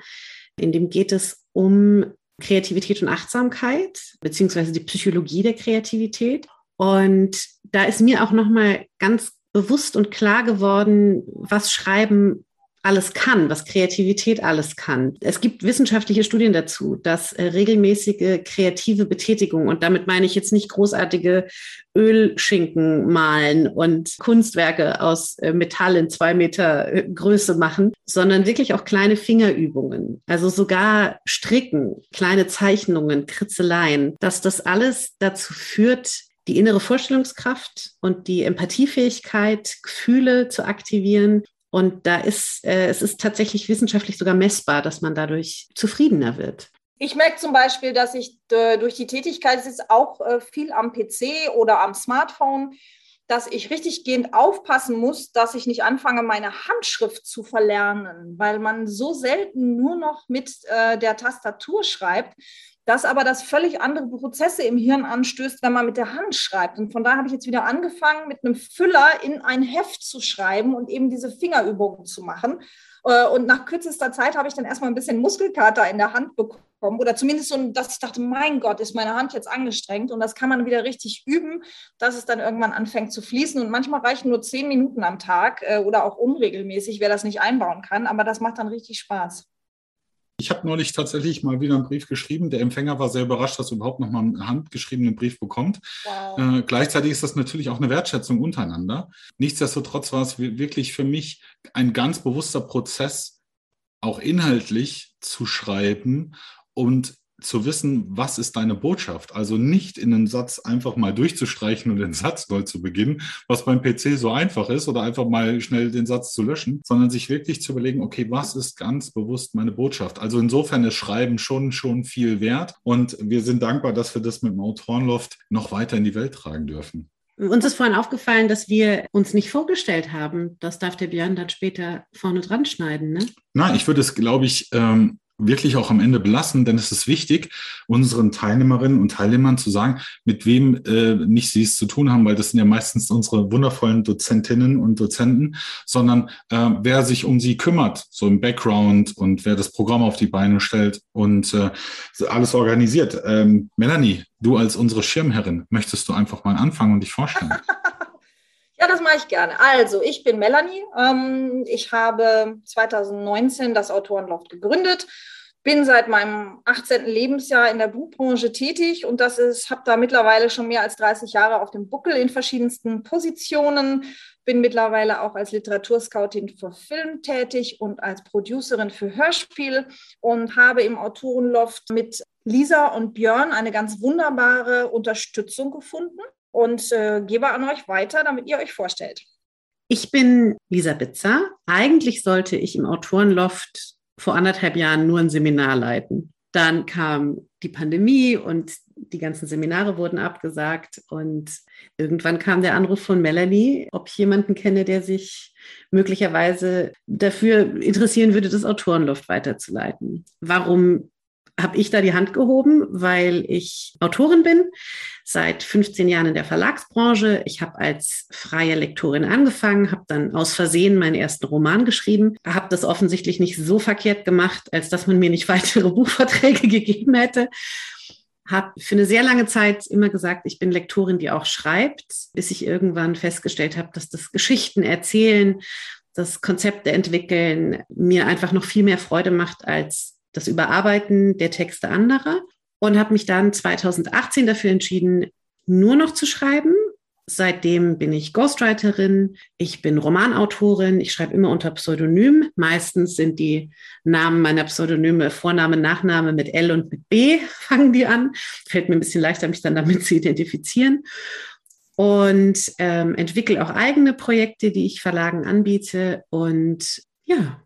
in 0.60 0.72
dem 0.72 0.90
geht 0.90 1.12
es 1.12 1.46
um 1.54 2.06
Kreativität 2.42 3.02
und 3.02 3.10
Achtsamkeit, 3.10 4.00
beziehungsweise 4.22 4.72
die 4.72 4.80
Psychologie 4.82 5.44
der 5.44 5.54
Kreativität. 5.54 6.48
Und 6.78 7.38
da 7.64 7.84
ist 7.84 8.02
mir 8.02 8.24
auch 8.24 8.32
nochmal 8.32 8.86
ganz 8.98 9.34
bewusst 9.52 9.96
und 9.96 10.12
klar 10.12 10.44
geworden, 10.44 11.24
was 11.34 11.72
Schreiben 11.72 12.46
alles 12.82 13.14
kann, 13.14 13.50
was 13.50 13.66
Kreativität 13.66 14.44
alles 14.44 14.76
kann. 14.76 15.16
Es 15.20 15.42
gibt 15.42 15.64
wissenschaftliche 15.64 16.24
Studien 16.24 16.54
dazu, 16.54 16.96
dass 16.96 17.34
äh, 17.34 17.44
regelmäßige 17.44 18.42
kreative 18.46 19.06
Betätigung, 19.06 19.68
und 19.68 19.84
damit 19.84 20.08
meine 20.08 20.26
ich 20.26 20.36
jetzt 20.36 20.54
nicht 20.54 20.70
großartige 20.70 21.48
Ölschinken 21.96 23.08
malen 23.08 23.68
und 23.68 24.16
Kunstwerke 24.20 25.02
aus 25.02 25.38
äh, 25.40 25.52
Metall 25.52 25.98
in 25.98 26.10
zwei 26.10 26.34
Meter 26.34 26.94
äh, 26.94 27.04
Größe 27.04 27.56
machen, 27.56 27.92
sondern 28.06 28.46
wirklich 28.46 28.74
auch 28.74 28.86
kleine 28.86 29.18
Fingerübungen, 29.18 30.22
also 30.28 30.50
sogar 30.50 31.20
Stricken, 31.26 31.96
kleine 32.14 32.48
Zeichnungen, 32.48 33.26
Kritzeleien, 33.26 34.16
dass 34.20 34.42
das 34.42 34.62
alles 34.62 35.16
dazu 35.20 35.54
führt, 35.54 36.22
die 36.48 36.58
innere 36.58 36.80
Vorstellungskraft 36.80 37.92
und 38.00 38.28
die 38.28 38.44
Empathiefähigkeit, 38.44 39.78
Gefühle 39.84 40.48
zu 40.50 40.66
aktivieren 40.66 41.44
und 41.72 42.06
da 42.08 42.18
ist, 42.18 42.66
äh, 42.66 42.88
es 42.88 43.02
ist 43.02 43.20
tatsächlich 43.20 43.70
wissenschaftlich 43.70 44.18
sogar 44.18 44.34
messbar, 44.34 44.82
dass 44.82 45.02
man 45.02 45.16
dadurch 45.16 45.70
zufriedener 45.76 46.38
wird. 46.38 46.70
Ich 46.98 47.16
merke 47.16 47.38
zum 47.38 47.54
Beispiel, 47.54 47.94
dass 47.94 48.14
ich 48.14 48.38
äh, 48.52 48.78
durch 48.78 48.96
die 48.96 49.08
Tätigkeit, 49.08 49.66
ist 49.66 49.90
auch 49.90 50.20
äh, 50.20 50.42
viel 50.42 50.72
am 50.72 50.92
PC 50.92 51.50
oder 51.56 51.80
am 51.80 51.94
Smartphone, 51.94 52.74
dass 53.30 53.48
ich 53.48 53.70
richtig 53.70 54.04
gehend 54.04 54.34
aufpassen 54.34 54.98
muss, 54.98 55.32
dass 55.32 55.56
ich 55.56 55.68
nicht 55.68 55.84
anfange, 55.84 56.24
meine 56.24 56.68
Handschrift 56.68 57.26
zu 57.26 57.44
verlernen, 57.44 58.38
weil 58.38 58.60
man 58.60 58.88
so 58.88 59.14
selten 59.14 59.78
nur 59.78 59.96
noch 59.96 60.28
mit 60.28 60.52
äh, 60.66 60.98
der 60.98 61.16
Tastatur 61.16 61.84
schreibt 61.84 62.36
das 62.90 63.06
aber 63.06 63.24
das 63.24 63.44
völlig 63.44 63.82
andere 63.82 64.08
Prozesse 64.08 64.64
im 64.64 64.76
Hirn 64.76 65.06
anstößt, 65.06 65.62
wenn 65.62 65.74
man 65.74 65.86
mit 65.86 65.96
der 65.96 66.16
Hand 66.16 66.34
schreibt. 66.34 66.80
Und 66.80 66.92
von 66.92 67.04
da 67.04 67.18
habe 67.18 67.28
ich 67.28 67.34
jetzt 67.34 67.46
wieder 67.46 67.64
angefangen, 67.64 68.28
mit 68.28 68.44
einem 68.44 68.56
Füller 68.56 69.24
in 69.24 69.42
ein 69.42 69.62
Heft 69.62 70.02
zu 70.02 70.20
schreiben 70.22 70.74
und 70.74 70.90
eben 70.90 71.12
diese 71.12 71.30
Fingerübungen 71.30 72.06
zu 72.06 72.24
machen. 72.24 72.64
Äh, 73.04 73.28
und 73.28 73.46
nach 73.46 73.66
kürzester 73.66 74.12
Zeit 74.12 74.36
habe 74.36 74.48
ich 74.48 74.56
dann 74.56 74.66
erstmal 74.66 74.90
ein 74.90 74.96
bisschen 74.96 75.20
Muskelkater 75.20 75.88
in 75.88 76.00
der 76.00 76.14
Hand 76.14 76.36
bekommen 76.36 76.64
oder 76.82 77.16
zumindest 77.16 77.50
so, 77.50 77.72
dass 77.72 77.94
ich 77.94 78.00
dachte, 78.00 78.22
mein 78.22 78.60
Gott, 78.60 78.80
ist 78.80 78.96
meine 78.96 79.14
Hand 79.14 79.34
jetzt 79.34 79.48
angestrengt. 79.48 80.12
Und 80.12 80.20
das 80.20 80.36
kann 80.36 80.50
man 80.50 80.66
wieder 80.66 80.84
richtig 80.84 81.24
üben, 81.26 81.64
dass 81.98 82.16
es 82.16 82.26
dann 82.26 82.40
irgendwann 82.40 82.72
anfängt 82.72 83.12
zu 83.12 83.22
fließen. 83.22 83.62
Und 83.62 83.70
manchmal 83.70 84.02
reichen 84.02 84.30
nur 84.30 84.42
zehn 84.42 84.68
Minuten 84.68 85.04
am 85.04 85.20
Tag 85.20 85.62
äh, 85.64 85.80
oder 85.80 86.06
auch 86.06 86.18
unregelmäßig, 86.18 87.00
wer 87.00 87.10
das 87.10 87.24
nicht 87.24 87.42
einbauen 87.42 87.82
kann. 87.82 88.08
Aber 88.08 88.24
das 88.24 88.40
macht 88.40 88.58
dann 88.58 88.68
richtig 88.68 89.00
Spaß. 89.00 89.46
Ich 90.40 90.50
habe 90.50 90.66
neulich 90.66 90.94
tatsächlich 90.94 91.44
mal 91.44 91.60
wieder 91.60 91.76
einen 91.76 91.84
Brief 91.84 92.08
geschrieben. 92.08 92.50
Der 92.50 92.62
Empfänger 92.62 92.98
war 92.98 93.10
sehr 93.10 93.24
überrascht, 93.24 93.60
dass 93.60 93.72
er 93.72 93.76
überhaupt 93.76 94.00
noch 94.00 94.10
mal 94.10 94.20
einen 94.20 94.48
handgeschriebenen 94.48 95.16
Brief 95.16 95.38
bekommt. 95.38 95.80
Wow. 96.06 96.40
Äh, 96.40 96.62
gleichzeitig 96.62 97.12
ist 97.12 97.24
das 97.24 97.36
natürlich 97.36 97.70
auch 97.70 97.78
eine 97.78 97.90
Wertschätzung 97.90 98.40
untereinander. 98.40 99.10
Nichtsdestotrotz 99.38 100.14
war 100.14 100.22
es 100.22 100.40
wirklich 100.40 100.94
für 100.94 101.04
mich 101.04 101.44
ein 101.74 101.92
ganz 101.92 102.20
bewusster 102.20 102.62
Prozess, 102.62 103.42
auch 104.02 104.20
inhaltlich 104.20 105.16
zu 105.20 105.46
schreiben 105.46 106.36
und 106.80 107.20
zu 107.42 107.66
wissen, 107.66 108.06
was 108.10 108.38
ist 108.38 108.56
deine 108.56 108.76
Botschaft. 108.76 109.36
Also 109.36 109.58
nicht 109.58 109.98
in 109.98 110.14
einen 110.14 110.28
Satz 110.28 110.60
einfach 110.60 110.96
mal 110.96 111.14
durchzustreichen 111.14 111.92
und 111.92 111.98
den 111.98 112.14
Satz 112.14 112.50
neu 112.50 112.64
zu 112.64 112.82
beginnen, 112.82 113.22
was 113.48 113.66
beim 113.66 113.82
PC 113.82 114.18
so 114.18 114.32
einfach 114.32 114.70
ist 114.70 114.88
oder 114.88 115.02
einfach 115.02 115.28
mal 115.28 115.62
schnell 115.62 115.92
den 115.92 116.06
Satz 116.06 116.34
zu 116.34 116.44
löschen, 116.44 116.82
sondern 116.84 117.10
sich 117.10 117.30
wirklich 117.30 117.62
zu 117.62 117.72
überlegen, 117.72 118.02
okay, 118.02 118.28
was 118.30 118.56
ist 118.56 118.78
ganz 118.78 119.12
bewusst 119.12 119.56
meine 119.56 119.72
Botschaft? 119.72 120.20
Also 120.20 120.40
insofern 120.40 120.84
ist 120.84 120.96
Schreiben 120.96 121.38
schon, 121.38 121.72
schon 121.72 122.04
viel 122.04 122.42
wert 122.42 122.76
und 122.84 123.18
wir 123.22 123.42
sind 123.42 123.62
dankbar, 123.62 123.94
dass 123.94 124.14
wir 124.16 124.22
das 124.22 124.42
mit 124.42 124.54
dem 124.54 124.60
Autorenloft 124.60 125.38
noch 125.50 125.72
weiter 125.72 125.98
in 125.98 126.04
die 126.04 126.16
Welt 126.16 126.34
tragen 126.34 126.68
dürfen. 126.68 127.10
Uns 127.38 127.64
ist 127.64 127.76
vorhin 127.76 127.96
aufgefallen, 127.96 128.50
dass 128.50 128.68
wir 128.68 129.06
uns 129.14 129.34
nicht 129.34 129.50
vorgestellt 129.50 130.12
haben. 130.12 130.58
Das 130.60 130.78
darf 130.78 130.98
der 130.98 131.08
Björn 131.08 131.38
dann 131.38 131.48
später 131.48 132.04
vorne 132.12 132.42
dran 132.42 132.66
schneiden, 132.66 133.14
ne? 133.14 133.26
Nein, 133.54 133.76
ich 133.76 133.88
würde 133.88 134.02
es, 134.02 134.14
glaube 134.14 134.46
ich, 134.46 134.68
ähm, 134.74 135.20
wirklich 135.40 135.78
auch 135.78 135.90
am 135.90 136.00
Ende 136.00 136.20
belassen, 136.20 136.66
denn 136.66 136.78
es 136.78 136.92
ist 136.92 137.08
wichtig, 137.08 137.52
unseren 137.88 138.32
Teilnehmerinnen 138.32 139.00
und 139.00 139.12
Teilnehmern 139.12 139.58
zu 139.58 139.72
sagen, 139.72 140.02
mit 140.26 140.46
wem 140.46 140.82
äh, 140.86 141.16
nicht 141.16 141.50
sie 141.52 141.64
es 141.64 141.78
zu 141.78 141.86
tun 141.86 142.12
haben, 142.12 142.26
weil 142.26 142.36
das 142.36 142.52
sind 142.52 142.60
ja 142.60 142.66
meistens 142.66 143.10
unsere 143.10 143.52
wundervollen 143.52 144.04
Dozentinnen 144.04 144.78
und 144.78 145.00
Dozenten, 145.00 145.56
sondern 145.86 146.30
äh, 146.50 146.70
wer 146.82 147.04
sich 147.04 147.26
um 147.26 147.40
sie 147.40 147.58
kümmert, 147.58 148.06
so 148.10 148.28
im 148.28 148.42
Background 148.42 149.18
und 149.18 149.46
wer 149.46 149.56
das 149.56 149.72
Programm 149.72 150.04
auf 150.04 150.18
die 150.18 150.28
Beine 150.28 150.60
stellt 150.60 151.02
und 151.14 151.54
äh, 151.54 151.72
alles 152.28 152.54
organisiert. 152.54 153.20
Ähm, 153.26 153.70
Melanie, 153.78 154.24
du 154.40 154.58
als 154.58 154.76
unsere 154.76 155.04
Schirmherrin, 155.04 155.66
möchtest 155.70 156.08
du 156.10 156.14
einfach 156.14 156.44
mal 156.44 156.56
anfangen 156.56 156.94
und 156.94 157.02
dich 157.02 157.12
vorstellen? 157.12 157.54
Ja, 158.82 158.88
das 158.88 159.02
mache 159.02 159.18
ich 159.18 159.28
gerne. 159.28 159.60
Also, 159.60 160.02
ich 160.02 160.24
bin 160.24 160.40
Melanie. 160.40 160.86
Ähm, 160.98 161.66
ich 161.68 161.92
habe 161.92 162.60
2019 162.64 163.74
das 163.74 163.92
Autorenloft 163.92 164.50
gegründet, 164.50 165.06
bin 165.64 165.84
seit 165.84 166.08
meinem 166.08 166.62
18. 166.64 167.06
Lebensjahr 167.06 167.70
in 167.70 167.78
der 167.78 167.90
Buchbranche 167.90 168.54
tätig 168.54 169.06
und 169.06 169.20
das 169.20 169.38
ist, 169.38 169.70
habe 169.70 169.82
da 169.84 169.98
mittlerweile 169.98 170.50
schon 170.50 170.70
mehr 170.70 170.82
als 170.82 170.96
30 170.96 171.34
Jahre 171.34 171.62
auf 171.62 171.72
dem 171.72 171.90
Buckel 171.90 172.14
in 172.14 172.30
verschiedensten 172.30 173.04
Positionen. 173.04 174.06
Bin 174.46 174.62
mittlerweile 174.62 175.22
auch 175.22 175.36
als 175.36 175.52
Literaturscoutin 175.52 176.48
für 176.58 176.72
Film 176.72 177.22
tätig 177.22 177.82
und 177.82 178.02
als 178.02 178.24
Producerin 178.24 178.92
für 178.92 179.14
Hörspiel 179.14 179.90
und 180.22 180.56
habe 180.56 180.84
im 180.84 180.98
Autorenloft 180.98 181.90
mit 181.92 182.24
Lisa 182.46 182.88
und 182.88 183.14
Björn 183.14 183.52
eine 183.52 183.72
ganz 183.72 184.02
wunderbare 184.02 184.88
Unterstützung 184.88 185.72
gefunden 185.72 186.22
und 186.52 186.92
äh, 186.92 187.22
gebe 187.26 187.50
an 187.50 187.64
euch 187.70 187.88
weiter, 187.88 188.24
damit 188.24 188.48
ihr 188.48 188.58
euch 188.58 188.74
vorstellt. 188.74 189.22
Ich 189.88 190.12
bin 190.12 190.56
Lisa 190.70 190.94
Bitzer. 190.94 191.50
Eigentlich 191.66 192.22
sollte 192.22 192.56
ich 192.56 192.76
im 192.76 192.86
Autorenloft 192.86 193.96
vor 194.20 194.36
anderthalb 194.36 194.76
Jahren 194.76 195.08
nur 195.08 195.20
ein 195.20 195.30
Seminar 195.30 195.76
leiten. 195.76 196.32
Dann 196.52 196.86
kam 196.86 197.48
die 197.64 197.70
Pandemie 197.70 198.38
und 198.38 198.74
die 198.96 199.18
ganzen 199.18 199.48
Seminare 199.48 199.98
wurden 199.98 200.20
abgesagt. 200.20 201.02
Und 201.10 201.52
irgendwann 201.98 202.40
kam 202.40 202.62
der 202.62 202.76
Anruf 202.76 203.02
von 203.02 203.22
Melanie, 203.22 203.88
ob 203.92 204.10
ich 204.10 204.18
jemanden 204.18 204.56
kenne, 204.56 204.86
der 204.86 205.02
sich 205.02 205.54
möglicherweise 205.92 206.94
dafür 207.08 207.82
interessieren 207.82 208.34
würde, 208.34 208.50
das 208.50 208.66
Autorenloft 208.66 209.30
weiterzuleiten. 209.30 210.26
Warum 210.40 211.12
habe 211.62 211.78
ich 211.78 211.90
da 211.90 212.02
die 212.02 212.14
Hand 212.14 212.34
gehoben, 212.34 212.86
weil 212.90 213.44
ich 213.48 213.96
Autorin 214.00 214.44
bin, 214.44 214.72
seit 215.24 215.62
15 215.62 216.08
Jahren 216.08 216.28
in 216.28 216.34
der 216.34 216.46
Verlagsbranche. 216.46 217.44
Ich 217.46 217.62
habe 217.62 217.78
als 217.78 218.28
freie 218.32 218.76
Lektorin 218.76 219.26
angefangen, 219.26 219.92
habe 219.92 220.04
dann 220.08 220.36
aus 220.36 220.54
Versehen 220.54 220.98
meinen 220.98 221.16
ersten 221.16 221.46
Roman 221.46 221.86
geschrieben, 221.86 222.36
habe 222.46 222.68
das 222.70 222.84
offensichtlich 222.84 223.40
nicht 223.40 223.58
so 223.58 223.78
verkehrt 223.80 224.26
gemacht, 224.26 224.70
als 224.72 224.90
dass 224.90 225.08
man 225.08 225.20
mir 225.20 225.30
nicht 225.30 225.48
weitere 225.50 225.90
Buchverträge 225.90 226.68
gegeben 226.68 227.14
hätte. 227.14 227.50
Habe 228.48 228.72
für 228.80 228.96
eine 228.96 229.06
sehr 229.06 229.22
lange 229.22 229.46
Zeit 229.46 229.86
immer 229.88 230.10
gesagt, 230.10 230.42
ich 230.46 230.58
bin 230.58 230.72
Lektorin, 230.72 231.20
die 231.20 231.30
auch 231.30 231.46
schreibt, 231.46 232.12
bis 232.34 232.50
ich 232.50 232.66
irgendwann 232.66 233.16
festgestellt 233.16 233.78
habe, 233.78 233.90
dass 233.94 234.10
das 234.10 234.32
Geschichten 234.32 234.82
erzählen, 234.82 235.60
das 236.16 236.42
Konzepte 236.42 236.92
entwickeln 236.92 237.84
mir 237.90 238.26
einfach 238.26 238.52
noch 238.52 238.64
viel 238.64 238.84
mehr 238.84 238.98
Freude 238.98 239.30
macht 239.30 239.66
als 239.66 240.19
das 240.34 240.48
Überarbeiten 240.48 241.38
der 241.38 241.52
Texte 241.52 241.90
anderer 241.90 242.42
und 242.80 242.98
habe 242.98 243.14
mich 243.14 243.26
dann 243.26 243.54
2018 243.54 244.46
dafür 244.46 244.72
entschieden, 244.72 245.28
nur 245.66 245.96
noch 245.96 246.14
zu 246.14 246.26
schreiben, 246.26 246.74
Seitdem 247.30 248.00
bin 248.00 248.12
ich 248.12 248.34
Ghostwriterin, 248.34 249.38
ich 249.60 249.84
bin 249.84 250.00
Romanautorin, 250.00 251.00
ich 251.00 251.12
schreibe 251.12 251.36
immer 251.36 251.52
unter 251.52 251.70
Pseudonym. 251.72 252.50
Meistens 252.56 253.16
sind 253.16 253.38
die 253.38 253.70
Namen 254.04 254.42
meiner 254.42 254.64
Pseudonyme 254.64 255.30
Vorname, 255.30 255.78
Nachname 255.78 256.34
mit 256.34 256.54
L 256.56 256.72
und 256.72 256.92
mit 256.92 257.08
B 257.08 257.38
fangen 257.48 257.94
die 257.94 258.08
an. 258.08 258.32
Fällt 258.68 258.90
mir 258.90 258.96
ein 258.96 259.00
bisschen 259.00 259.22
leichter, 259.22 259.48
mich 259.48 259.62
dann 259.62 259.76
damit 259.76 260.04
zu 260.06 260.16
identifizieren. 260.16 261.04
Und 261.96 262.74
ähm, 262.80 263.14
entwickle 263.14 263.64
auch 263.64 263.70
eigene 263.70 264.14
Projekte, 264.14 264.72
die 264.72 264.88
ich 264.88 265.02
Verlagen 265.02 265.46
anbiete. 265.46 266.24
Und 266.32 267.04
ja, 267.26 267.62